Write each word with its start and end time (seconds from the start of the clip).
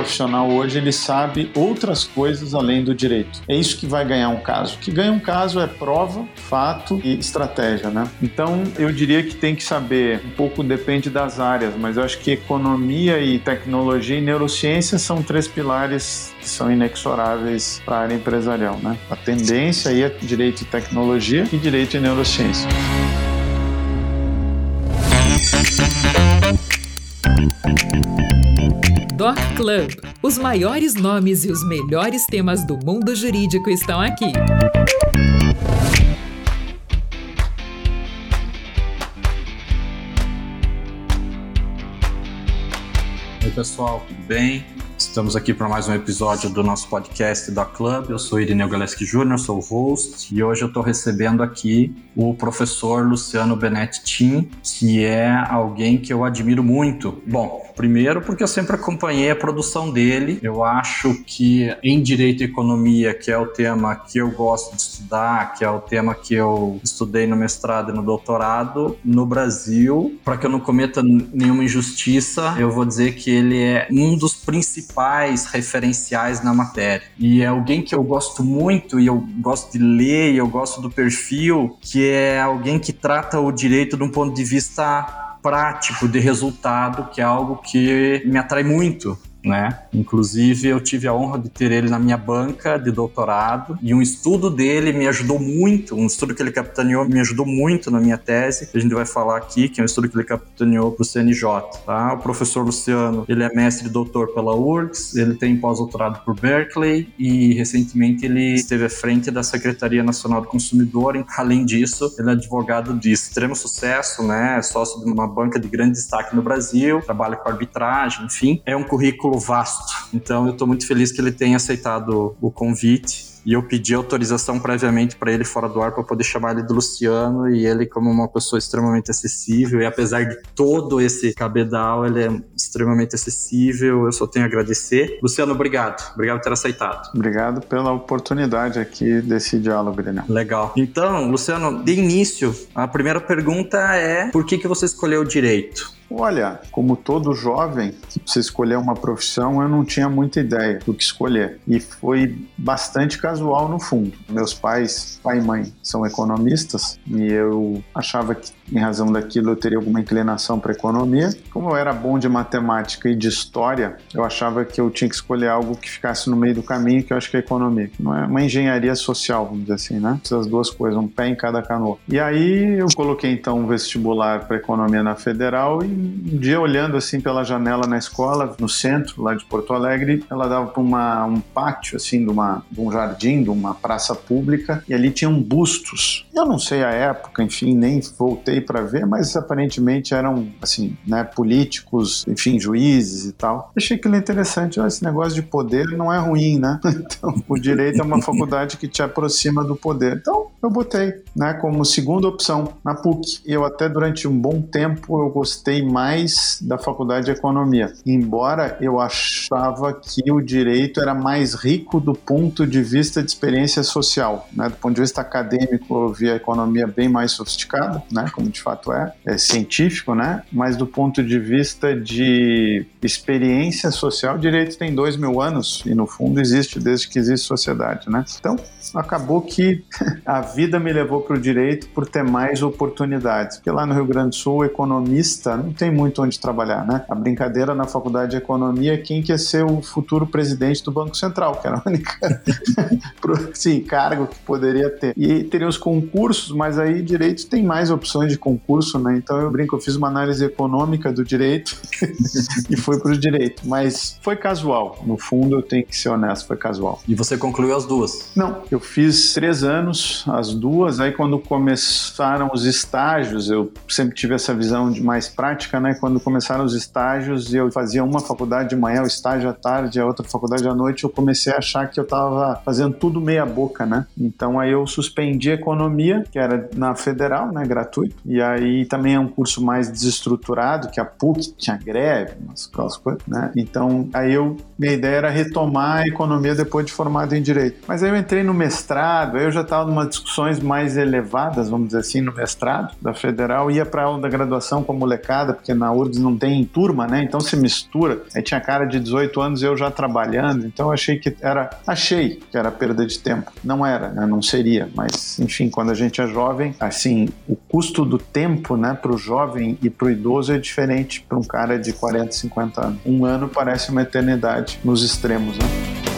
profissional 0.00 0.50
hoje 0.50 0.78
ele 0.78 0.92
sabe 0.92 1.50
outras 1.54 2.04
coisas 2.04 2.54
além 2.54 2.82
do 2.82 2.94
direito. 2.94 3.42
É 3.46 3.54
isso 3.54 3.76
que 3.76 3.86
vai 3.86 4.04
ganhar 4.04 4.30
um 4.30 4.40
caso. 4.40 4.76
O 4.76 4.78
que 4.78 4.90
ganha 4.90 5.12
um 5.12 5.20
caso 5.20 5.60
é 5.60 5.66
prova, 5.66 6.26
fato 6.34 7.00
e 7.04 7.18
estratégia, 7.18 7.90
né? 7.90 8.08
Então 8.22 8.64
eu 8.78 8.90
diria 8.90 9.22
que 9.22 9.34
tem 9.34 9.54
que 9.54 9.62
saber, 9.62 10.22
um 10.24 10.30
pouco 10.30 10.62
depende 10.62 11.10
das 11.10 11.38
áreas, 11.38 11.74
mas 11.76 11.98
eu 11.98 12.02
acho 12.02 12.18
que 12.18 12.30
economia 12.30 13.20
e 13.20 13.38
tecnologia 13.38 14.16
e 14.16 14.20
neurociência 14.22 14.98
são 14.98 15.22
três 15.22 15.46
pilares 15.46 16.34
que 16.40 16.48
são 16.48 16.72
inexoráveis 16.72 17.82
para 17.84 17.96
a 17.96 18.00
área 18.00 18.14
empresarial, 18.14 18.78
né? 18.82 18.96
A 19.10 19.16
tendência 19.16 19.90
aí 19.90 20.02
é 20.02 20.08
direito 20.08 20.62
e 20.62 20.64
tecnologia 20.64 21.46
e 21.52 21.58
direito 21.58 21.96
e 21.96 22.00
neurociência. 22.00 22.68
Doc 29.20 29.36
Club. 29.54 29.90
Os 30.22 30.38
maiores 30.38 30.94
nomes 30.94 31.44
e 31.44 31.52
os 31.52 31.62
melhores 31.68 32.24
temas 32.24 32.66
do 32.66 32.78
mundo 32.78 33.14
jurídico 33.14 33.68
estão 33.68 34.00
aqui. 34.00 34.32
Oi, 43.44 43.50
pessoal, 43.50 44.02
tudo 44.08 44.22
bem? 44.22 44.64
Estamos 45.10 45.34
aqui 45.34 45.52
para 45.52 45.68
mais 45.68 45.88
um 45.88 45.92
episódio 45.92 46.48
do 46.48 46.62
nosso 46.62 46.86
podcast 46.86 47.50
da 47.50 47.64
Club. 47.64 48.10
Eu 48.10 48.18
sou 48.18 48.40
Irineu 48.40 48.68
Galeski 48.68 49.04
Júnior, 49.04 49.40
sou 49.40 49.58
o 49.58 49.60
host, 49.60 50.32
e 50.32 50.40
hoje 50.40 50.62
eu 50.62 50.68
estou 50.68 50.84
recebendo 50.84 51.42
aqui 51.42 51.92
o 52.14 52.32
professor 52.32 53.04
Luciano 53.04 53.56
Benetti 53.56 54.04
Tim, 54.04 54.48
que 54.62 55.04
é 55.04 55.28
alguém 55.50 55.98
que 55.98 56.12
eu 56.12 56.22
admiro 56.22 56.62
muito. 56.62 57.20
Bom, 57.26 57.60
primeiro 57.74 58.22
porque 58.22 58.44
eu 58.44 58.46
sempre 58.46 58.76
acompanhei 58.76 59.32
a 59.32 59.36
produção 59.36 59.90
dele. 59.90 60.38
Eu 60.42 60.62
acho 60.62 61.12
que 61.24 61.76
em 61.82 62.00
Direito 62.00 62.42
e 62.42 62.46
Economia, 62.46 63.12
que 63.12 63.32
é 63.32 63.36
o 63.36 63.46
tema 63.46 63.96
que 63.96 64.18
eu 64.18 64.30
gosto 64.30 64.76
de 64.76 64.80
estudar, 64.82 65.54
que 65.54 65.64
é 65.64 65.70
o 65.70 65.80
tema 65.80 66.14
que 66.14 66.34
eu 66.34 66.80
estudei 66.84 67.26
no 67.26 67.34
mestrado 67.34 67.90
e 67.90 67.94
no 67.94 68.02
doutorado, 68.02 68.96
no 69.04 69.26
Brasil, 69.26 70.20
para 70.24 70.36
que 70.36 70.46
eu 70.46 70.50
não 70.50 70.60
cometa 70.60 71.02
nenhuma 71.02 71.64
injustiça, 71.64 72.54
eu 72.60 72.70
vou 72.70 72.84
dizer 72.84 73.16
que 73.16 73.28
ele 73.28 73.60
é 73.60 73.88
um 73.90 74.16
dos 74.16 74.34
principais 74.34 74.99
referenciais 75.46 76.42
na 76.42 76.52
matéria. 76.52 77.06
E 77.18 77.42
é 77.42 77.46
alguém 77.46 77.82
que 77.82 77.94
eu 77.94 78.02
gosto 78.02 78.42
muito 78.42 78.98
e 78.98 79.06
eu 79.06 79.24
gosto 79.40 79.72
de 79.72 79.78
ler 79.78 80.32
e 80.32 80.36
eu 80.36 80.48
gosto 80.48 80.80
do 80.80 80.90
perfil, 80.90 81.76
que 81.80 82.08
é 82.08 82.40
alguém 82.40 82.78
que 82.78 82.92
trata 82.92 83.38
o 83.40 83.50
direito 83.52 83.96
de 83.96 84.02
um 84.02 84.10
ponto 84.10 84.34
de 84.34 84.44
vista 84.44 85.36
prático 85.42 86.06
de 86.06 86.18
resultado, 86.18 87.10
que 87.10 87.20
é 87.20 87.24
algo 87.24 87.56
que 87.56 88.22
me 88.26 88.38
atrai 88.38 88.62
muito 88.62 89.18
né? 89.44 89.80
Inclusive, 89.92 90.68
eu 90.68 90.80
tive 90.80 91.08
a 91.08 91.14
honra 91.14 91.38
de 91.38 91.48
ter 91.48 91.70
ele 91.72 91.88
na 91.88 91.98
minha 91.98 92.16
banca 92.16 92.76
de 92.78 92.90
doutorado 92.90 93.78
e 93.82 93.94
um 93.94 94.02
estudo 94.02 94.50
dele 94.50 94.92
me 94.92 95.06
ajudou 95.08 95.38
muito, 95.38 95.94
um 95.94 96.06
estudo 96.06 96.34
que 96.34 96.42
ele 96.42 96.50
capitaneou 96.50 97.08
me 97.08 97.20
ajudou 97.20 97.46
muito 97.46 97.90
na 97.90 98.00
minha 98.00 98.18
tese, 98.18 98.66
que 98.70 98.76
a 98.76 98.80
gente 98.80 98.94
vai 98.94 99.06
falar 99.06 99.36
aqui, 99.36 99.68
que 99.68 99.80
é 99.80 99.82
um 99.82 99.86
estudo 99.86 100.08
que 100.08 100.16
ele 100.16 100.24
capitaneou 100.24 100.92
para 100.92 101.02
o 101.02 101.04
CNJ, 101.04 101.42
tá? 101.84 102.14
O 102.14 102.18
professor 102.18 102.64
Luciano, 102.64 103.24
ele 103.28 103.42
é 103.42 103.48
mestre 103.54 103.88
e 103.88 103.90
doutor 103.90 104.34
pela 104.34 104.54
URGS, 104.54 105.16
ele 105.16 105.34
tem 105.34 105.56
pós-doutorado 105.56 106.24
por 106.24 106.38
Berkeley 106.38 107.08
e 107.18 107.54
recentemente 107.54 108.24
ele 108.24 108.54
esteve 108.54 108.84
à 108.84 108.90
frente 108.90 109.30
da 109.30 109.42
Secretaria 109.42 110.02
Nacional 110.02 110.42
do 110.42 110.48
Consumidor. 110.48 111.24
Além 111.36 111.64
disso, 111.64 112.14
ele 112.18 112.28
é 112.28 112.32
advogado 112.32 112.94
de 112.94 113.10
extremo 113.10 113.56
sucesso, 113.56 114.22
né? 114.22 114.58
É 114.58 114.62
sócio 114.62 115.04
de 115.04 115.10
uma 115.10 115.26
banca 115.26 115.58
de 115.58 115.68
grande 115.68 115.92
destaque 115.92 116.34
no 116.36 116.42
Brasil, 116.42 117.00
trabalha 117.02 117.36
com 117.36 117.48
arbitragem, 117.48 118.26
enfim, 118.26 118.62
é 118.64 118.76
um 118.76 118.84
currículo 118.84 119.29
currículo 119.30 119.38
vasto. 119.38 120.08
Então 120.12 120.46
eu 120.46 120.52
estou 120.52 120.66
muito 120.66 120.86
feliz 120.86 121.12
que 121.12 121.20
ele 121.20 121.32
tenha 121.32 121.56
aceitado 121.56 122.36
o 122.40 122.50
convite 122.50 123.30
e 123.46 123.54
eu 123.54 123.62
pedi 123.62 123.94
autorização 123.94 124.60
previamente 124.60 125.16
para 125.16 125.32
ele 125.32 125.44
fora 125.44 125.66
do 125.66 125.80
ar 125.80 125.92
para 125.92 126.04
poder 126.04 126.24
chamar 126.24 126.52
ele 126.52 126.66
de 126.66 126.72
Luciano 126.74 127.48
e 127.48 127.64
ele 127.64 127.86
como 127.86 128.10
uma 128.10 128.28
pessoa 128.28 128.58
extremamente 128.58 129.10
acessível 129.10 129.80
e 129.80 129.86
apesar 129.86 130.24
de 130.24 130.36
todo 130.54 131.00
esse 131.00 131.32
cabedal, 131.32 132.04
ele 132.04 132.22
é 132.22 132.42
extremamente 132.54 133.14
acessível, 133.14 134.04
eu 134.04 134.12
só 134.12 134.26
tenho 134.26 134.44
a 134.44 134.48
agradecer. 134.48 135.18
Luciano, 135.22 135.52
obrigado. 135.52 136.12
Obrigado 136.12 136.36
por 136.38 136.44
ter 136.44 136.52
aceitado. 136.52 137.10
Obrigado 137.14 137.66
pela 137.66 137.92
oportunidade 137.92 138.78
aqui 138.78 139.22
desse 139.22 139.58
diálogo, 139.58 140.02
Daniel. 140.02 140.24
Legal. 140.28 140.74
Então, 140.76 141.30
Luciano, 141.30 141.82
de 141.82 141.94
início, 141.94 142.54
a 142.74 142.86
primeira 142.86 143.20
pergunta 143.20 143.78
é 143.94 144.30
por 144.30 144.44
que, 144.44 144.58
que 144.58 144.68
você 144.68 144.84
escolheu 144.84 145.22
o 145.22 145.24
direito? 145.24 145.99
Olha, 146.10 146.60
como 146.72 146.96
todo 146.96 147.32
jovem 147.34 147.92
que 148.08 148.18
precisa 148.18 148.40
escolher 148.40 148.76
uma 148.76 148.94
profissão, 148.94 149.62
eu 149.62 149.68
não 149.68 149.84
tinha 149.84 150.08
muita 150.08 150.40
ideia 150.40 150.80
do 150.84 150.92
que 150.92 151.02
escolher. 151.02 151.60
E 151.68 151.78
foi 151.78 152.36
bastante 152.58 153.16
casual 153.18 153.68
no 153.68 153.78
fundo. 153.78 154.12
Meus 154.28 154.52
pais, 154.52 155.20
pai 155.22 155.38
e 155.38 155.42
mãe, 155.42 155.72
são 155.82 156.04
economistas 156.04 156.98
e 157.06 157.32
eu 157.32 157.82
achava 157.94 158.34
que 158.34 158.52
em 158.72 158.78
razão 158.78 159.12
daquilo 159.12 159.50
eu 159.50 159.56
teria 159.56 159.78
alguma 159.78 160.00
inclinação 160.00 160.58
para 160.58 160.72
economia. 160.72 161.30
Como 161.52 161.70
eu 161.70 161.76
era 161.76 161.92
bom 161.92 162.18
de 162.18 162.28
matemática 162.28 163.08
e 163.08 163.14
de 163.14 163.28
história, 163.28 163.96
eu 164.14 164.24
achava 164.24 164.64
que 164.64 164.80
eu 164.80 164.90
tinha 164.90 165.08
que 165.08 165.14
escolher 165.14 165.48
algo 165.48 165.76
que 165.76 165.90
ficasse 165.90 166.28
no 166.30 166.36
meio 166.36 166.54
do 166.54 166.62
caminho, 166.62 167.02
que 167.02 167.12
eu 167.12 167.16
acho 167.16 167.30
que 167.30 167.36
é 167.36 167.40
economia, 167.40 167.90
não 167.98 168.16
é 168.16 168.26
uma 168.26 168.42
engenharia 168.42 168.94
social, 168.94 169.46
vamos 169.46 169.62
dizer 169.62 169.74
assim, 169.74 170.00
né? 170.00 170.20
Essas 170.24 170.46
duas 170.46 170.70
coisas, 170.70 170.98
um 170.98 171.08
pé 171.08 171.28
em 171.28 171.34
cada 171.34 171.62
canoa. 171.62 171.98
E 172.08 172.18
aí 172.18 172.78
eu 172.78 172.86
coloquei 172.94 173.32
então 173.32 173.58
um 173.58 173.66
vestibular 173.66 174.46
para 174.46 174.56
economia 174.56 175.02
na 175.02 175.14
Federal 175.14 175.82
e 175.82 175.99
um 176.00 176.38
dia 176.38 176.60
olhando 176.60 176.96
assim 176.96 177.20
pela 177.20 177.44
janela 177.44 177.86
na 177.86 177.98
escola, 177.98 178.54
no 178.58 178.68
centro 178.68 179.22
lá 179.22 179.34
de 179.34 179.44
Porto 179.44 179.72
Alegre, 179.72 180.24
ela 180.30 180.48
dava 180.48 180.66
para 180.68 181.26
um 181.26 181.40
pátio 181.40 181.96
assim 181.96 182.24
de, 182.24 182.30
uma, 182.30 182.62
de 182.70 182.80
um 182.80 182.90
jardim, 182.90 183.42
de 183.42 183.50
uma 183.50 183.74
praça 183.74 184.14
pública 184.14 184.82
e 184.88 184.94
ali 184.94 185.10
tinham 185.10 185.40
bustos. 185.40 186.26
Eu 186.34 186.46
não 186.46 186.58
sei 186.58 186.82
a 186.82 186.90
época, 186.90 187.42
enfim, 187.42 187.74
nem 187.74 188.00
voltei 188.18 188.60
para 188.60 188.82
ver, 188.82 189.06
mas 189.06 189.36
aparentemente 189.36 190.14
eram, 190.14 190.48
assim, 190.60 190.96
né, 191.06 191.24
políticos, 191.24 192.24
enfim, 192.26 192.58
juízes 192.58 193.26
e 193.26 193.32
tal. 193.32 193.72
Achei 193.76 193.96
aquilo 193.96 194.16
interessante, 194.16 194.80
esse 194.80 195.04
negócio 195.04 195.34
de 195.34 195.42
poder 195.42 195.86
não 195.88 196.12
é 196.12 196.18
ruim, 196.18 196.58
né? 196.58 196.80
Então, 197.10 197.42
o 197.48 197.58
direito 197.58 198.00
é 198.00 198.04
uma 198.04 198.22
faculdade 198.22 198.76
que 198.76 198.86
te 198.86 199.02
aproxima 199.02 199.64
do 199.64 199.74
poder. 199.74 200.16
Então, 200.16 200.48
eu 200.62 200.70
botei, 200.70 201.12
né, 201.34 201.54
como 201.54 201.84
segunda 201.84 202.28
opção 202.28 202.74
na 202.84 202.94
PUC. 202.94 203.40
Eu 203.44 203.64
até 203.64 203.88
durante 203.88 204.28
um 204.28 204.38
bom 204.38 204.60
tempo 204.60 205.22
eu 205.22 205.30
gostei 205.30 205.82
mais 205.90 206.58
da 206.62 206.78
faculdade 206.78 207.26
de 207.26 207.32
economia, 207.32 207.92
embora 208.06 208.76
eu 208.80 209.00
achava 209.00 209.92
que 209.92 210.30
o 210.30 210.40
direito 210.40 211.00
era 211.00 211.14
mais 211.14 211.54
rico 211.54 212.00
do 212.00 212.12
ponto 212.12 212.66
de 212.66 212.82
vista 212.82 213.22
de 213.22 213.30
experiência 213.30 213.82
social, 213.82 214.48
né? 214.52 214.68
Do 214.68 214.76
ponto 214.76 214.94
de 214.94 215.00
vista 215.00 215.20
acadêmico, 215.20 216.04
eu 216.04 216.12
via 216.12 216.34
a 216.34 216.36
economia 216.36 216.86
bem 216.86 217.08
mais 217.08 217.32
sofisticada, 217.32 218.02
né, 218.10 218.30
como 218.32 218.48
de 218.48 218.60
fato 218.60 218.92
é, 218.92 219.12
é 219.24 219.38
científico, 219.38 220.14
né? 220.14 220.42
Mas 220.52 220.76
do 220.76 220.86
ponto 220.86 221.22
de 221.22 221.38
vista 221.38 221.94
de 221.94 222.86
experiência 223.02 223.90
social, 223.90 224.36
o 224.36 224.38
direito 224.38 224.76
tem 224.78 224.94
dois 224.94 225.16
mil 225.16 225.40
anos 225.40 225.82
e 225.86 225.94
no 225.94 226.06
fundo 226.06 226.40
existe 226.40 226.78
desde 226.78 227.08
que 227.08 227.18
existe 227.18 227.46
sociedade, 227.46 228.08
né? 228.10 228.24
Então 228.38 228.56
acabou 228.94 229.40
que 229.42 229.84
a 230.24 230.40
vida 230.40 230.78
me 230.78 230.92
levou 230.92 231.20
para 231.22 231.36
o 231.36 231.40
direito 231.40 231.88
por 231.88 232.06
ter 232.06 232.22
mais 232.22 232.62
oportunidades. 232.62 233.56
Porque 233.56 233.70
lá 233.70 233.86
no 233.86 233.94
Rio 233.94 234.06
Grande 234.06 234.30
do 234.30 234.34
Sul, 234.34 234.64
economista 234.64 235.56
não 235.56 235.72
tem 235.80 235.90
muito 235.90 236.22
onde 236.22 236.38
trabalhar, 236.38 236.86
né? 236.86 237.06
A 237.08 237.14
brincadeira 237.14 237.74
na 237.74 237.86
faculdade 237.86 238.32
de 238.32 238.36
economia 238.36 238.92
é 238.92 238.96
quem 238.98 239.22
quer 239.22 239.38
ser 239.38 239.64
o 239.64 239.80
futuro 239.80 240.26
presidente 240.26 240.84
do 240.84 240.92
Banco 240.92 241.16
Central, 241.16 241.56
que 241.56 241.66
era 241.66 241.78
a 241.78 241.88
única 241.88 242.42
sim, 243.54 243.80
cargo 243.80 244.26
que 244.26 244.38
poderia 244.40 244.90
ter. 244.90 245.14
E 245.16 245.42
teria 245.42 245.66
os 245.66 245.78
concursos, 245.78 246.54
mas 246.54 246.78
aí 246.78 247.00
direito 247.00 247.46
tem 247.46 247.64
mais 247.64 247.90
opções 247.90 248.30
de 248.30 248.36
concurso, 248.36 248.98
né? 248.98 249.16
Então 249.16 249.40
eu 249.40 249.50
brinco, 249.50 249.74
eu 249.74 249.80
fiz 249.80 249.96
uma 249.96 250.08
análise 250.08 250.44
econômica 250.44 251.10
do 251.10 251.24
direito 251.24 251.74
e 252.68 252.76
fui 252.76 253.00
para 253.00 253.12
o 253.12 253.16
direito. 253.18 253.66
Mas 253.66 254.18
foi 254.20 254.36
casual. 254.36 255.02
No 255.06 255.16
fundo, 255.16 255.56
eu 255.56 255.62
tenho 255.62 255.86
que 255.86 255.96
ser 255.96 256.10
honesto, 256.10 256.46
foi 256.46 256.58
casual. 256.58 257.00
E 257.08 257.14
você 257.14 257.38
concluiu 257.38 257.74
as 257.74 257.86
duas? 257.86 258.32
Não, 258.36 258.60
eu 258.70 258.80
fiz 258.80 259.32
três 259.32 259.64
anos, 259.64 260.24
as 260.28 260.52
duas. 260.52 261.00
Aí 261.00 261.12
quando 261.12 261.38
começaram 261.38 262.50
os 262.52 262.66
estágios, 262.66 263.48
eu 263.48 263.72
sempre 263.88 264.14
tive 264.14 264.34
essa 264.34 264.54
visão 264.54 264.90
de 264.90 265.02
mais 265.02 265.26
prática, 265.26 265.59
né? 265.80 265.94
Quando 265.98 266.20
começaram 266.20 266.64
os 266.64 266.74
estágios, 266.74 267.52
eu 267.52 267.70
fazia 267.70 268.02
uma 268.04 268.20
faculdade 268.20 268.70
de 268.70 268.76
manhã, 268.76 269.02
o 269.02 269.06
estágio 269.06 269.48
à 269.48 269.52
tarde, 269.52 270.00
a 270.00 270.06
outra 270.06 270.26
faculdade 270.26 270.66
à 270.66 270.74
noite. 270.74 271.04
Eu 271.04 271.10
comecei 271.10 271.52
a 271.52 271.58
achar 271.58 271.88
que 271.88 271.98
eu 271.98 272.04
estava 272.04 272.60
fazendo 272.64 272.94
tudo 272.94 273.20
meia 273.20 273.44
boca, 273.44 273.84
né? 273.84 274.06
Então 274.18 274.58
aí 274.58 274.72
eu 274.72 274.86
suspendi 274.86 275.50
economia, 275.50 276.24
que 276.30 276.38
era 276.38 276.68
na 276.74 276.94
federal, 276.94 277.52
né? 277.52 277.64
Gratuito. 277.64 278.16
E 278.24 278.40
aí 278.40 278.86
também 278.86 279.14
é 279.14 279.20
um 279.20 279.28
curso 279.28 279.64
mais 279.64 279.90
desestruturado, 279.90 280.90
que 280.90 281.00
a 281.00 281.04
PUC 281.04 281.54
tinha 281.56 281.76
greve, 281.76 282.34
umas 282.40 282.96
coisas, 282.96 283.22
né? 283.26 283.52
Então 283.56 284.08
aí 284.12 284.32
eu 284.32 284.56
minha 284.78 284.94
ideia 284.94 285.16
era 285.16 285.30
retomar 285.30 285.98
a 285.98 286.08
economia 286.08 286.54
depois 286.54 286.86
de 286.86 286.92
formado 286.92 287.34
em 287.34 287.42
direito. 287.42 287.82
Mas 287.86 288.02
aí 288.02 288.08
eu 288.08 288.16
entrei 288.16 288.42
no 288.42 288.54
mestrado, 288.54 289.36
aí 289.36 289.44
eu 289.44 289.50
já 289.50 289.60
estava 289.60 289.84
numa 289.84 290.06
discussões 290.06 290.58
mais 290.58 290.96
elevadas, 290.96 291.68
vamos 291.68 291.88
dizer 291.88 291.98
assim, 291.98 292.22
no 292.22 292.32
mestrado 292.32 292.94
da 293.00 293.12
federal, 293.12 293.70
ia 293.70 293.84
para 293.84 294.04
aula 294.04 294.20
da 294.20 294.28
graduação 294.28 294.82
com 294.82 294.92
a 294.92 294.96
molecada 294.96 295.49
piada, 295.50 295.54
porque 295.54 295.74
na 295.74 295.92
URGS 295.92 296.18
não 296.18 296.36
tem 296.36 296.64
turma, 296.64 297.06
né? 297.06 297.22
Então 297.22 297.40
se 297.40 297.56
mistura. 297.56 298.22
Aí 298.34 298.42
tinha 298.42 298.60
cara 298.60 298.84
de 298.84 299.00
18 299.00 299.40
anos 299.40 299.62
eu 299.62 299.76
já 299.76 299.90
trabalhando, 299.90 300.66
então 300.66 300.90
achei 300.90 301.18
que 301.18 301.34
era. 301.40 301.70
Achei 301.86 302.40
que 302.50 302.56
era 302.56 302.70
perda 302.70 303.04
de 303.04 303.18
tempo. 303.18 303.52
Não 303.62 303.84
era, 303.84 304.10
né? 304.10 304.26
Não 304.26 304.40
seria. 304.40 304.88
Mas, 304.94 305.38
enfim, 305.38 305.68
quando 305.68 305.90
a 305.90 305.94
gente 305.94 306.20
é 306.20 306.26
jovem, 306.26 306.74
assim, 306.78 307.28
o 307.48 307.56
custo 307.56 308.04
do 308.04 308.18
tempo, 308.18 308.76
né, 308.76 308.94
para 309.00 309.12
o 309.12 309.18
jovem 309.18 309.78
e 309.82 309.90
para 309.90 310.06
o 310.06 310.10
idoso 310.10 310.52
é 310.52 310.58
diferente 310.58 311.24
para 311.28 311.38
um 311.38 311.42
cara 311.42 311.78
de 311.78 311.92
40, 311.92 312.32
50 312.32 312.86
anos. 312.86 313.00
Um 313.04 313.24
ano 313.24 313.48
parece 313.48 313.90
uma 313.90 314.02
eternidade 314.02 314.78
nos 314.84 315.02
extremos, 315.02 315.56
né? 315.58 316.09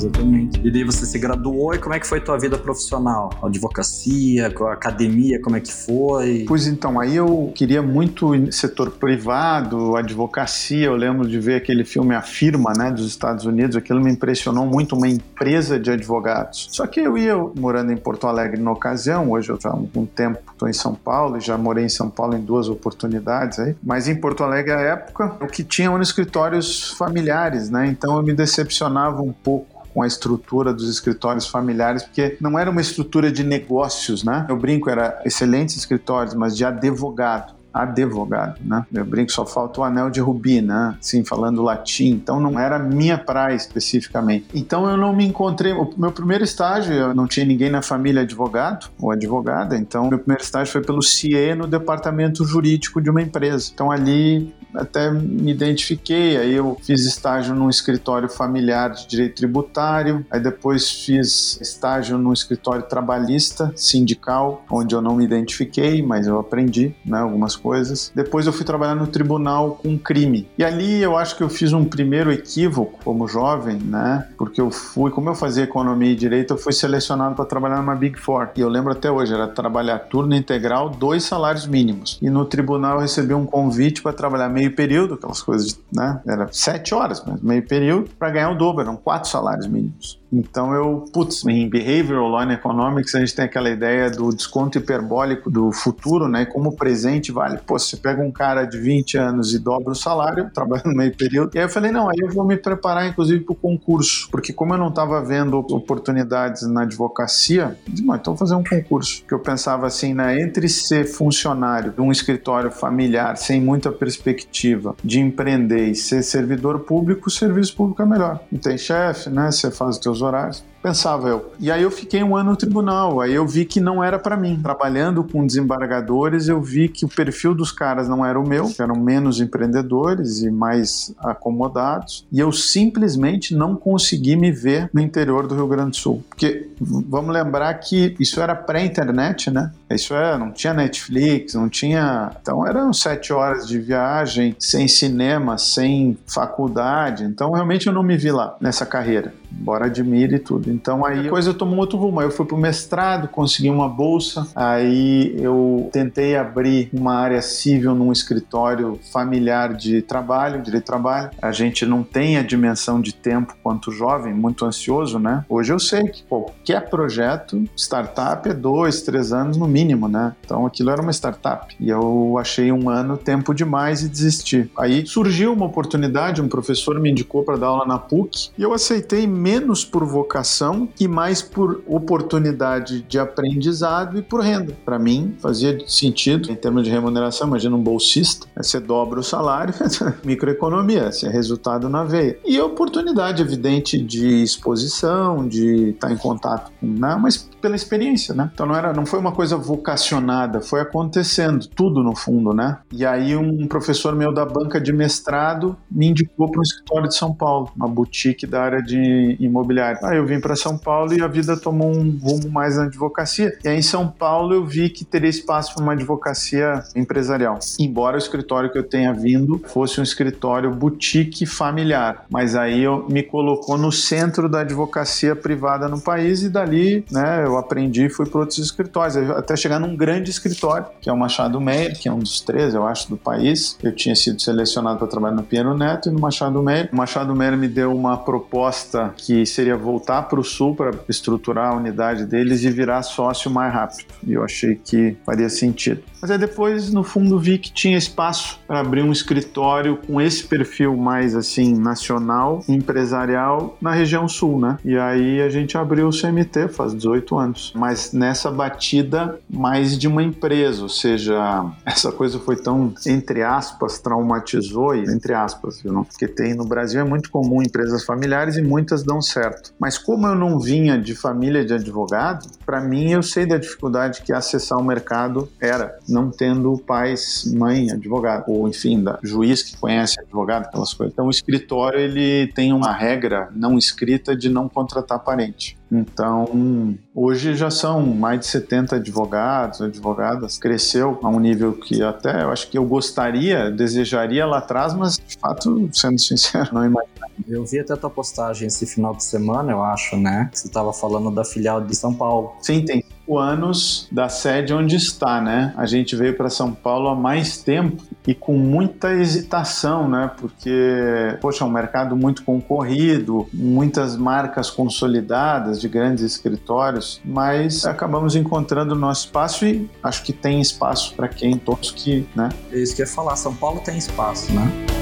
Exatamente. 0.00 0.60
E 0.64 0.70
daí 0.70 0.84
você 0.84 1.04
se 1.04 1.18
graduou 1.18 1.74
e 1.74 1.78
como 1.78 1.94
é 1.94 2.00
que 2.00 2.06
foi 2.06 2.20
tua 2.20 2.38
vida 2.38 2.56
profissional? 2.56 3.30
Advocacia, 3.42 4.46
academia, 4.46 5.40
como 5.40 5.56
é 5.56 5.60
que 5.60 5.72
foi? 5.72 6.44
Pois 6.48 6.66
então, 6.66 6.98
aí 6.98 7.16
eu 7.16 7.52
queria 7.54 7.82
muito 7.82 8.50
setor 8.52 8.90
privado, 8.92 9.96
advocacia. 9.96 10.86
Eu 10.86 10.96
lembro 10.96 11.28
de 11.28 11.38
ver 11.38 11.56
aquele 11.56 11.84
filme 11.84 12.14
A 12.14 12.22
Firma, 12.22 12.72
né, 12.76 12.90
dos 12.90 13.06
Estados 13.06 13.44
Unidos. 13.44 13.76
Aquilo 13.76 14.00
me 14.00 14.10
impressionou 14.10 14.66
muito, 14.66 14.96
uma 14.96 15.08
empresa 15.08 15.78
de 15.78 15.90
advogados. 15.90 16.68
Só 16.70 16.86
que 16.86 17.00
eu 17.00 17.18
ia 17.18 17.36
morando 17.36 17.92
em 17.92 17.96
Porto 17.96 18.26
Alegre 18.26 18.60
na 18.60 18.72
ocasião. 18.72 19.30
Hoje 19.30 19.50
eu 19.50 19.58
já 19.60 19.68
há 19.68 19.72
algum 19.72 20.06
tempo 20.06 20.40
estou 20.52 20.68
em 20.68 20.72
São 20.72 20.94
Paulo 20.94 21.36
e 21.36 21.40
já 21.40 21.56
morei 21.56 21.84
em 21.84 21.88
São 21.88 22.08
Paulo 22.08 22.36
em 22.36 22.40
duas 22.40 22.68
oportunidades 22.68 23.58
aí. 23.58 23.74
Mas 23.82 24.08
em 24.08 24.14
Porto 24.14 24.44
Alegre, 24.44 24.72
à 24.72 24.80
época, 24.80 25.36
o 25.40 25.46
que 25.46 25.62
tinha 25.64 25.88
eram 25.88 26.00
escritórios 26.00 26.92
familiares, 26.92 27.70
né? 27.70 27.86
Então 27.86 28.16
eu 28.16 28.22
me 28.22 28.32
decepcionava 28.32 29.22
um 29.22 29.32
pouco 29.32 29.80
com 29.92 30.02
a 30.02 30.06
estrutura 30.06 30.72
dos 30.72 30.88
escritórios 30.88 31.46
familiares, 31.46 32.02
porque 32.02 32.36
não 32.40 32.58
era 32.58 32.70
uma 32.70 32.80
estrutura 32.80 33.30
de 33.30 33.44
negócios, 33.44 34.22
né? 34.22 34.46
Eu 34.48 34.56
brinco, 34.56 34.88
era 34.88 35.20
excelentes 35.24 35.76
escritórios, 35.76 36.34
mas 36.34 36.56
de 36.56 36.64
advogado 36.64 37.60
advogado, 37.72 38.60
né? 38.64 38.84
Eu 38.92 39.04
brinco, 39.04 39.30
só 39.30 39.46
falta 39.46 39.80
o 39.80 39.84
anel 39.84 40.10
de 40.10 40.20
rubi, 40.20 40.60
né? 40.60 40.96
Sim, 41.00 41.24
falando 41.24 41.62
latim. 41.62 42.10
Então 42.10 42.40
não 42.40 42.58
era 42.58 42.78
minha 42.78 43.16
praia 43.16 43.54
especificamente. 43.54 44.46
Então 44.52 44.88
eu 44.88 44.96
não 44.96 45.14
me 45.14 45.24
encontrei. 45.24 45.72
O 45.72 45.88
meu 45.96 46.10
primeiro 46.10 46.44
estágio, 46.44 46.92
eu 46.92 47.14
não 47.14 47.26
tinha 47.26 47.46
ninguém 47.46 47.70
na 47.70 47.82
família 47.82 48.22
advogado 48.22 48.90
ou 49.00 49.10
advogada, 49.10 49.76
então 49.76 50.08
meu 50.08 50.18
primeiro 50.18 50.42
estágio 50.42 50.72
foi 50.72 50.82
pelo 50.82 51.02
CIE 51.02 51.54
no 51.54 51.66
departamento 51.66 52.44
jurídico 52.44 53.00
de 53.00 53.08
uma 53.08 53.22
empresa. 53.22 53.70
Então 53.72 53.90
ali 53.90 54.52
até 54.74 55.10
me 55.10 55.50
identifiquei, 55.50 56.36
aí 56.36 56.54
eu 56.54 56.76
fiz 56.82 57.04
estágio 57.04 57.54
num 57.54 57.68
escritório 57.68 58.28
familiar 58.28 58.90
de 58.90 59.06
direito 59.06 59.36
tributário, 59.36 60.24
aí 60.30 60.40
depois 60.40 60.90
fiz 60.90 61.60
estágio 61.60 62.18
num 62.18 62.32
escritório 62.32 62.82
trabalhista 62.82 63.72
sindical, 63.76 64.64
onde 64.70 64.94
eu 64.94 65.00
não 65.00 65.16
me 65.16 65.24
identifiquei, 65.24 66.02
mas 66.02 66.26
eu 66.26 66.38
aprendi 66.38 66.94
né, 67.04 67.18
algumas 67.18 67.56
coisas. 67.56 68.12
Depois 68.14 68.46
eu 68.46 68.52
fui 68.52 68.64
trabalhar 68.64 68.94
no 68.94 69.06
tribunal 69.06 69.78
com 69.82 69.98
crime. 69.98 70.48
E 70.56 70.64
ali 70.64 71.00
eu 71.00 71.16
acho 71.16 71.36
que 71.36 71.42
eu 71.42 71.48
fiz 71.48 71.72
um 71.72 71.84
primeiro 71.84 72.32
equívoco 72.32 72.98
como 73.04 73.28
jovem, 73.28 73.76
né? 73.76 74.28
Porque 74.36 74.60
eu 74.60 74.70
fui, 74.70 75.10
como 75.10 75.28
eu 75.28 75.34
fazia 75.34 75.64
economia 75.64 76.12
e 76.12 76.16
direito, 76.16 76.54
eu 76.54 76.58
fui 76.58 76.72
selecionado 76.72 77.34
para 77.34 77.44
trabalhar 77.44 77.76
numa 77.76 77.94
Big 77.94 78.18
Four. 78.18 78.50
E 78.56 78.60
eu 78.60 78.68
lembro 78.68 78.92
até 78.92 79.10
hoje, 79.10 79.32
era 79.32 79.48
trabalhar 79.48 79.98
turno 80.00 80.34
integral, 80.34 80.90
dois 80.90 81.24
salários 81.24 81.66
mínimos. 81.66 82.18
E 82.20 82.30
no 82.30 82.44
tribunal 82.44 82.96
eu 82.96 83.00
recebi 83.00 83.34
um 83.34 83.46
convite 83.46 84.02
para 84.02 84.12
trabalhar 84.12 84.48
meio 84.60 84.74
período, 84.76 85.14
aquelas 85.14 85.42
coisas, 85.42 85.80
né? 85.90 86.20
Era 86.26 86.48
sete 86.52 86.94
horas, 86.94 87.24
mas 87.26 87.40
meio 87.40 87.66
período, 87.66 88.10
para 88.18 88.30
ganhar 88.30 88.50
o 88.50 88.54
dobro, 88.54 88.82
eram 88.82 88.96
quatro 88.96 89.30
salários 89.30 89.66
mínimos. 89.66 90.19
Então 90.32 90.72
eu, 90.74 91.04
putz, 91.12 91.44
em 91.46 91.68
Behavioral 91.68 92.28
Law 92.28 92.40
and 92.40 92.52
Economics 92.52 93.14
a 93.14 93.20
gente 93.20 93.34
tem 93.34 93.44
aquela 93.44 93.68
ideia 93.68 94.10
do 94.10 94.30
desconto 94.30 94.78
hiperbólico 94.78 95.50
do 95.50 95.72
futuro, 95.72 96.28
né? 96.28 96.44
Como 96.44 96.70
o 96.70 96.76
presente 96.76 97.32
vale. 97.32 97.58
Pô, 97.66 97.78
você 97.78 97.96
pega 97.96 98.22
um 98.22 98.30
cara 98.30 98.64
de 98.64 98.78
20 98.78 99.18
anos 99.18 99.54
e 99.54 99.58
dobra 99.58 99.90
o 99.90 99.94
salário, 99.94 100.50
trabalha 100.54 100.82
no 100.86 100.94
meio 100.94 101.14
período. 101.16 101.54
E 101.54 101.58
aí 101.58 101.64
eu 101.64 101.68
falei, 101.68 101.90
não, 101.90 102.08
aí 102.08 102.18
eu 102.20 102.30
vou 102.30 102.44
me 102.44 102.56
preparar 102.56 103.08
inclusive 103.08 103.40
para 103.44 103.52
o 103.52 103.56
concurso, 103.56 104.28
porque 104.30 104.52
como 104.52 104.74
eu 104.74 104.78
não 104.78 104.88
estava 104.88 105.22
vendo 105.22 105.58
oportunidades 105.58 106.62
na 106.66 106.82
advocacia, 106.82 107.76
eu 107.86 107.92
disse, 107.92 108.02
então 108.02 108.34
vou 108.34 108.36
fazer 108.36 108.54
um 108.54 108.64
concurso. 108.64 109.24
Que 109.26 109.34
eu 109.34 109.40
pensava 109.40 109.86
assim, 109.86 110.14
né? 110.14 110.40
Entre 110.40 110.68
ser 110.68 111.04
funcionário 111.04 111.92
de 111.92 112.00
um 112.00 112.12
escritório 112.12 112.70
familiar 112.70 113.36
sem 113.36 113.60
muita 113.60 113.90
perspectiva 113.90 114.94
de 115.02 115.20
empreender 115.20 115.88
e 115.88 115.94
ser 115.94 116.22
servidor 116.22 116.80
público, 116.80 117.28
o 117.28 117.30
serviço 117.30 117.74
público 117.74 118.02
é 118.02 118.06
melhor. 118.06 118.40
Não 118.50 118.60
tem 118.60 118.78
chefe, 118.78 119.28
né? 119.30 119.50
Você 119.50 119.70
faz 119.70 119.96
os 119.96 119.98
teus 119.98 120.19
horários. 120.22 120.64
Pensava 120.82 121.28
eu. 121.28 121.52
E 121.60 121.70
aí 121.70 121.82
eu 121.82 121.90
fiquei 121.90 122.22
um 122.22 122.34
ano 122.34 122.50
no 122.50 122.56
tribunal. 122.56 123.20
Aí 123.20 123.34
eu 123.34 123.46
vi 123.46 123.64
que 123.64 123.80
não 123.80 124.02
era 124.02 124.18
para 124.18 124.36
mim. 124.36 124.58
Trabalhando 124.62 125.22
com 125.22 125.46
desembargadores, 125.46 126.48
eu 126.48 126.60
vi 126.60 126.88
que 126.88 127.04
o 127.04 127.08
perfil 127.08 127.54
dos 127.54 127.70
caras 127.70 128.08
não 128.08 128.24
era 128.24 128.38
o 128.40 128.46
meu, 128.46 128.72
eram 128.78 128.96
menos 128.96 129.40
empreendedores 129.40 130.40
e 130.40 130.50
mais 130.50 131.14
acomodados. 131.18 132.26
E 132.32 132.40
eu 132.40 132.50
simplesmente 132.50 133.54
não 133.54 133.76
consegui 133.76 134.36
me 134.36 134.50
ver 134.50 134.88
no 134.92 135.00
interior 135.00 135.46
do 135.46 135.54
Rio 135.54 135.68
Grande 135.68 135.90
do 135.90 135.96
Sul. 135.96 136.24
Porque 136.30 136.70
vamos 136.80 137.34
lembrar 137.34 137.74
que 137.74 138.16
isso 138.18 138.40
era 138.40 138.54
pré-internet, 138.54 139.50
né? 139.50 139.72
Isso 139.90 140.14
é, 140.14 140.38
não 140.38 140.50
tinha 140.50 140.72
Netflix, 140.72 141.54
não 141.54 141.68
tinha. 141.68 142.32
Então 142.40 142.66
eram 142.66 142.92
sete 142.92 143.32
horas 143.32 143.68
de 143.68 143.78
viagem, 143.78 144.56
sem 144.58 144.88
cinema, 144.88 145.58
sem 145.58 146.16
faculdade. 146.26 147.24
Então 147.24 147.52
realmente 147.52 147.86
eu 147.86 147.92
não 147.92 148.02
me 148.02 148.16
vi 148.16 148.30
lá 148.30 148.56
nessa 148.60 148.86
carreira 148.86 149.34
embora 149.52 149.86
admire 149.86 150.38
tudo. 150.38 150.69
Então 150.70 151.04
aí 151.04 151.26
a 151.26 151.30
coisa 151.30 151.52
tomou 151.52 151.78
outro 151.78 151.98
rumo. 151.98 152.20
Eu 152.22 152.30
fui 152.30 152.46
pro 152.46 152.56
mestrado, 152.56 153.28
consegui 153.28 153.70
uma 153.70 153.88
bolsa, 153.88 154.46
aí 154.54 155.34
eu 155.38 155.88
tentei 155.92 156.36
abrir 156.36 156.88
uma 156.92 157.14
área 157.14 157.42
civil 157.42 157.94
num 157.94 158.12
escritório 158.12 158.98
familiar 159.12 159.74
de 159.74 160.02
trabalho, 160.02 160.62
direito 160.62 160.82
de 160.82 160.86
trabalho. 160.86 161.30
A 161.40 161.52
gente 161.52 161.84
não 161.84 162.02
tem 162.02 162.36
a 162.36 162.42
dimensão 162.42 163.00
de 163.00 163.14
tempo 163.14 163.54
quanto 163.62 163.90
jovem, 163.90 164.32
muito 164.32 164.64
ansioso, 164.64 165.18
né? 165.18 165.44
Hoje 165.48 165.72
eu 165.72 165.78
sei 165.78 166.04
que 166.04 166.22
qualquer 166.24 166.88
projeto, 166.88 167.64
startup 167.76 168.48
é 168.48 168.54
dois, 168.54 169.02
três 169.02 169.32
anos 169.32 169.56
no 169.56 169.66
mínimo, 169.66 170.08
né? 170.08 170.34
Então 170.44 170.66
aquilo 170.66 170.90
era 170.90 171.02
uma 171.02 171.12
startup. 171.12 171.74
E 171.78 171.88
eu 171.88 172.36
achei 172.38 172.70
um 172.72 172.88
ano 172.88 173.16
tempo 173.16 173.54
demais 173.54 174.02
e 174.02 174.08
desisti. 174.08 174.70
Aí 174.76 175.06
surgiu 175.06 175.52
uma 175.52 175.66
oportunidade, 175.66 176.40
um 176.40 176.48
professor 176.48 176.98
me 177.00 177.10
indicou 177.10 177.42
para 177.42 177.56
dar 177.56 177.68
aula 177.68 177.86
na 177.86 177.98
PUC 177.98 178.50
e 178.56 178.62
eu 178.62 178.72
aceitei 178.72 179.26
menos 179.26 179.84
por 179.84 180.04
vocação 180.04 180.59
e 180.98 181.08
mais 181.08 181.42
por 181.42 181.82
oportunidade 181.86 183.02
de 183.02 183.18
aprendizado 183.18 184.18
e 184.18 184.22
por 184.22 184.40
renda. 184.40 184.76
Para 184.84 184.98
mim, 184.98 185.34
fazia 185.38 185.78
sentido 185.86 186.50
em 186.50 186.54
termos 186.54 186.84
de 186.84 186.90
remuneração. 186.90 187.48
Imagina 187.48 187.76
um 187.76 187.82
bolsista, 187.82 188.46
né? 188.54 188.62
você 188.62 188.78
dobra 188.78 189.20
o 189.20 189.22
salário, 189.22 189.74
microeconomia, 190.24 191.08
esse 191.08 191.26
é 191.26 191.30
resultado 191.30 191.88
na 191.88 192.04
veia. 192.04 192.38
E 192.44 192.60
oportunidade 192.60 193.42
evidente 193.42 193.98
de 193.98 194.42
exposição, 194.42 195.46
de 195.48 195.90
estar 195.90 196.10
em 196.10 196.16
contato 196.16 196.70
com, 196.80 196.86
né? 196.86 197.16
mas 197.20 197.48
pela 197.60 197.76
experiência, 197.76 198.34
né? 198.34 198.50
Então 198.52 198.66
não 198.66 198.74
era, 198.74 198.92
não 198.92 199.04
foi 199.04 199.18
uma 199.18 199.32
coisa 199.32 199.56
vocacionada, 199.56 200.60
foi 200.60 200.80
acontecendo 200.80 201.66
tudo 201.68 202.02
no 202.02 202.16
fundo, 202.16 202.52
né? 202.54 202.78
E 202.90 203.04
aí 203.04 203.36
um 203.36 203.66
professor 203.66 204.16
meu 204.16 204.32
da 204.32 204.44
banca 204.44 204.80
de 204.80 204.92
mestrado 204.92 205.76
me 205.90 206.08
indicou 206.08 206.50
para 206.50 206.60
um 206.60 206.62
escritório 206.62 207.08
de 207.08 207.14
São 207.14 207.34
Paulo, 207.34 207.70
uma 207.76 207.88
boutique 207.88 208.46
da 208.46 208.62
área 208.62 208.82
de 208.82 209.36
imobiliário. 209.38 209.98
Aí 210.04 210.16
eu 210.16 210.26
vim 210.26 210.40
para 210.40 210.49
São 210.56 210.76
Paulo 210.76 211.12
e 211.12 211.22
a 211.22 211.28
vida 211.28 211.56
tomou 211.56 211.90
um 211.90 212.18
rumo 212.18 212.50
mais 212.50 212.76
na 212.76 212.84
advocacia. 212.84 213.56
E 213.64 213.68
aí 213.68 213.78
em 213.78 213.82
São 213.82 214.08
Paulo 214.08 214.54
eu 214.54 214.64
vi 214.64 214.90
que 214.90 215.04
teria 215.04 215.30
espaço 215.30 215.74
para 215.74 215.82
uma 215.82 215.92
advocacia 215.92 216.82
empresarial. 216.94 217.58
Embora 217.78 218.16
o 218.16 218.18
escritório 218.18 218.70
que 218.70 218.78
eu 218.78 218.82
tenha 218.82 219.12
vindo 219.12 219.60
fosse 219.68 220.00
um 220.00 220.02
escritório 220.02 220.70
boutique 220.70 221.46
familiar, 221.46 222.26
mas 222.30 222.54
aí 222.54 222.82
eu 222.82 223.06
me 223.08 223.22
colocou 223.22 223.76
no 223.76 223.92
centro 223.92 224.48
da 224.48 224.60
advocacia 224.60 225.36
privada 225.36 225.88
no 225.88 226.00
país 226.00 226.42
e 226.42 226.48
dali, 226.48 227.04
né, 227.10 227.44
eu 227.44 227.56
aprendi 227.56 228.06
e 228.06 228.10
fui 228.10 228.26
para 228.26 228.40
outros 228.40 228.58
escritórios, 228.58 229.16
até 229.30 229.56
chegar 229.56 229.78
num 229.78 229.96
grande 229.96 230.30
escritório, 230.30 230.86
que 231.00 231.08
é 231.08 231.12
o 231.12 231.16
Machado 231.16 231.60
Meyer, 231.60 231.98
que 231.98 232.08
é 232.08 232.12
um 232.12 232.18
dos 232.18 232.40
três, 232.40 232.74
eu 232.74 232.86
acho, 232.86 233.08
do 233.08 233.16
país. 233.16 233.76
Eu 233.82 233.94
tinha 233.94 234.14
sido 234.14 234.40
selecionado 234.40 234.98
para 234.98 235.06
trabalhar 235.06 235.36
no 235.36 235.42
Piano 235.42 235.76
Neto 235.76 236.08
e 236.08 236.12
no 236.12 236.20
Machado 236.20 236.62
Meyer. 236.62 236.88
O 236.92 236.96
Machado 236.96 237.34
Meyer 237.34 237.56
me 237.56 237.68
deu 237.68 237.94
uma 237.94 238.16
proposta 238.16 239.12
que 239.16 239.44
seria 239.46 239.76
voltar 239.76 240.22
para 240.22 240.39
o 240.40 240.44
sul 240.44 240.74
para 240.74 240.92
estruturar 241.08 241.72
a 241.72 241.76
unidade 241.76 242.24
deles 242.24 242.64
e 242.64 242.70
virar 242.70 243.02
sócio 243.02 243.50
mais 243.50 243.72
rápido. 243.72 244.06
E 244.26 244.32
eu 244.32 244.42
achei 244.42 244.74
que 244.74 245.16
faria 245.24 245.48
sentido. 245.48 246.02
Mas 246.20 246.30
aí 246.30 246.38
depois, 246.38 246.92
no 246.92 247.02
fundo, 247.02 247.38
vi 247.38 247.58
que 247.58 247.72
tinha 247.72 247.96
espaço 247.96 248.58
para 248.66 248.80
abrir 248.80 249.02
um 249.02 249.12
escritório 249.12 249.96
com 249.96 250.20
esse 250.20 250.44
perfil 250.44 250.96
mais 250.96 251.34
assim 251.34 251.74
nacional, 251.74 252.62
empresarial 252.68 253.76
na 253.80 253.92
região 253.92 254.28
sul, 254.28 254.60
né? 254.60 254.78
E 254.84 254.98
aí 254.98 255.40
a 255.40 255.48
gente 255.48 255.76
abriu 255.78 256.08
o 256.08 256.10
CMT 256.10 256.68
faz 256.68 256.94
18 256.94 257.38
anos, 257.38 257.72
mas 257.74 258.12
nessa 258.12 258.50
batida 258.50 259.38
mais 259.48 259.98
de 259.98 260.06
uma 260.06 260.22
empresa, 260.22 260.82
ou 260.82 260.88
seja, 260.88 261.64
essa 261.84 262.12
coisa 262.12 262.38
foi 262.38 262.56
tão 262.56 262.92
entre 263.06 263.42
aspas 263.42 263.98
traumatizou 263.98 264.94
entre 264.94 265.32
aspas, 265.32 265.80
viu? 265.80 266.04
Porque 266.04 266.28
tem 266.28 266.54
no 266.54 266.64
Brasil 266.64 267.00
é 267.00 267.04
muito 267.04 267.30
comum 267.30 267.62
empresas 267.62 268.04
familiares 268.04 268.56
e 268.56 268.62
muitas 268.62 269.02
dão 269.02 269.22
certo. 269.22 269.72
Mas 269.78 269.96
como 269.96 270.26
eu 270.26 270.34
não 270.34 270.58
vinha 270.58 270.98
de 270.98 271.14
família 271.14 271.64
de 271.64 271.74
advogado, 271.74 272.46
para 272.64 272.80
mim 272.80 273.10
eu 273.10 273.22
sei 273.22 273.46
da 273.46 273.56
dificuldade 273.56 274.22
que 274.22 274.32
acessar 274.32 274.78
o 274.78 274.84
mercado 274.84 275.48
era, 275.60 275.98
não 276.10 276.30
tendo 276.30 276.76
pais, 276.78 277.44
mãe, 277.52 277.90
advogado, 277.90 278.44
ou 278.48 278.68
enfim, 278.68 279.02
da 279.02 279.18
juiz 279.22 279.62
que 279.62 279.76
conhece 279.76 280.20
advogado, 280.20 280.66
aquelas 280.66 280.92
coisas. 280.92 281.12
Então 281.12 281.26
o 281.26 281.30
escritório 281.30 281.98
ele 281.98 282.48
tem 282.52 282.72
uma 282.72 282.92
regra 282.92 283.48
não 283.54 283.78
escrita 283.78 284.36
de 284.36 284.48
não 284.48 284.68
contratar 284.68 285.18
parente. 285.20 285.78
Então, 285.92 286.96
hoje 287.12 287.54
já 287.54 287.68
são 287.68 288.00
mais 288.02 288.40
de 288.40 288.46
70 288.46 288.96
advogados, 288.96 289.82
advogadas. 289.82 290.56
Cresceu 290.56 291.18
a 291.20 291.28
um 291.28 291.40
nível 291.40 291.72
que 291.72 292.00
até 292.00 292.44
eu 292.44 292.50
acho 292.50 292.70
que 292.70 292.78
eu 292.78 292.84
gostaria, 292.84 293.70
desejaria 293.70 294.46
lá 294.46 294.58
atrás, 294.58 294.94
mas 294.94 295.16
de 295.18 295.36
fato, 295.36 295.90
sendo 295.92 296.18
sincero, 296.20 296.70
não 296.72 296.84
imagino. 296.84 297.10
Eu 297.48 297.64
vi 297.64 297.80
até 297.80 297.94
a 297.94 297.96
tua 297.96 298.10
postagem 298.10 298.68
esse 298.68 298.86
final 298.86 299.14
de 299.14 299.24
semana, 299.24 299.72
eu 299.72 299.82
acho, 299.82 300.16
né? 300.16 300.48
Você 300.52 300.68
estava 300.68 300.92
falando 300.92 301.30
da 301.30 301.44
filial 301.44 301.80
de 301.80 301.96
São 301.96 302.14
Paulo. 302.14 302.52
Sim, 302.60 302.84
tem 302.84 303.04
cinco 303.30 303.38
anos 303.38 304.08
da 304.10 304.28
sede 304.28 304.74
onde 304.74 304.96
está, 304.96 305.40
né? 305.40 305.72
A 305.76 305.86
gente 305.86 306.16
veio 306.16 306.36
para 306.36 306.50
São 306.50 306.72
Paulo 306.72 307.08
há 307.08 307.14
mais 307.14 307.58
tempo 307.58 308.02
e 308.26 308.34
com 308.34 308.56
muita 308.56 309.14
hesitação, 309.14 310.08
né? 310.08 310.30
Porque, 310.38 311.38
poxa, 311.40 311.64
é 311.64 311.66
um 311.66 311.70
mercado 311.70 312.16
muito 312.16 312.42
concorrido, 312.42 313.46
muitas 313.52 314.16
marcas 314.16 314.68
consolidadas 314.70 315.80
de 315.80 315.88
grandes 315.88 316.24
escritórios, 316.24 317.20
mas 317.24 317.86
acabamos 317.86 318.34
encontrando 318.34 318.94
o 318.94 318.98
nosso 318.98 319.26
espaço 319.26 319.64
e 319.64 319.88
acho 320.02 320.22
que 320.24 320.32
tem 320.32 320.60
espaço 320.60 321.14
para 321.14 321.28
quem 321.28 321.56
todos 321.56 321.92
que, 321.92 322.26
né? 322.34 322.48
É 322.72 322.78
isso 322.78 322.96
que 322.96 323.02
ia 323.02 323.06
falar, 323.06 323.36
São 323.36 323.54
Paulo 323.54 323.80
tem 323.80 323.96
espaço, 323.96 324.52
né? 324.52 324.99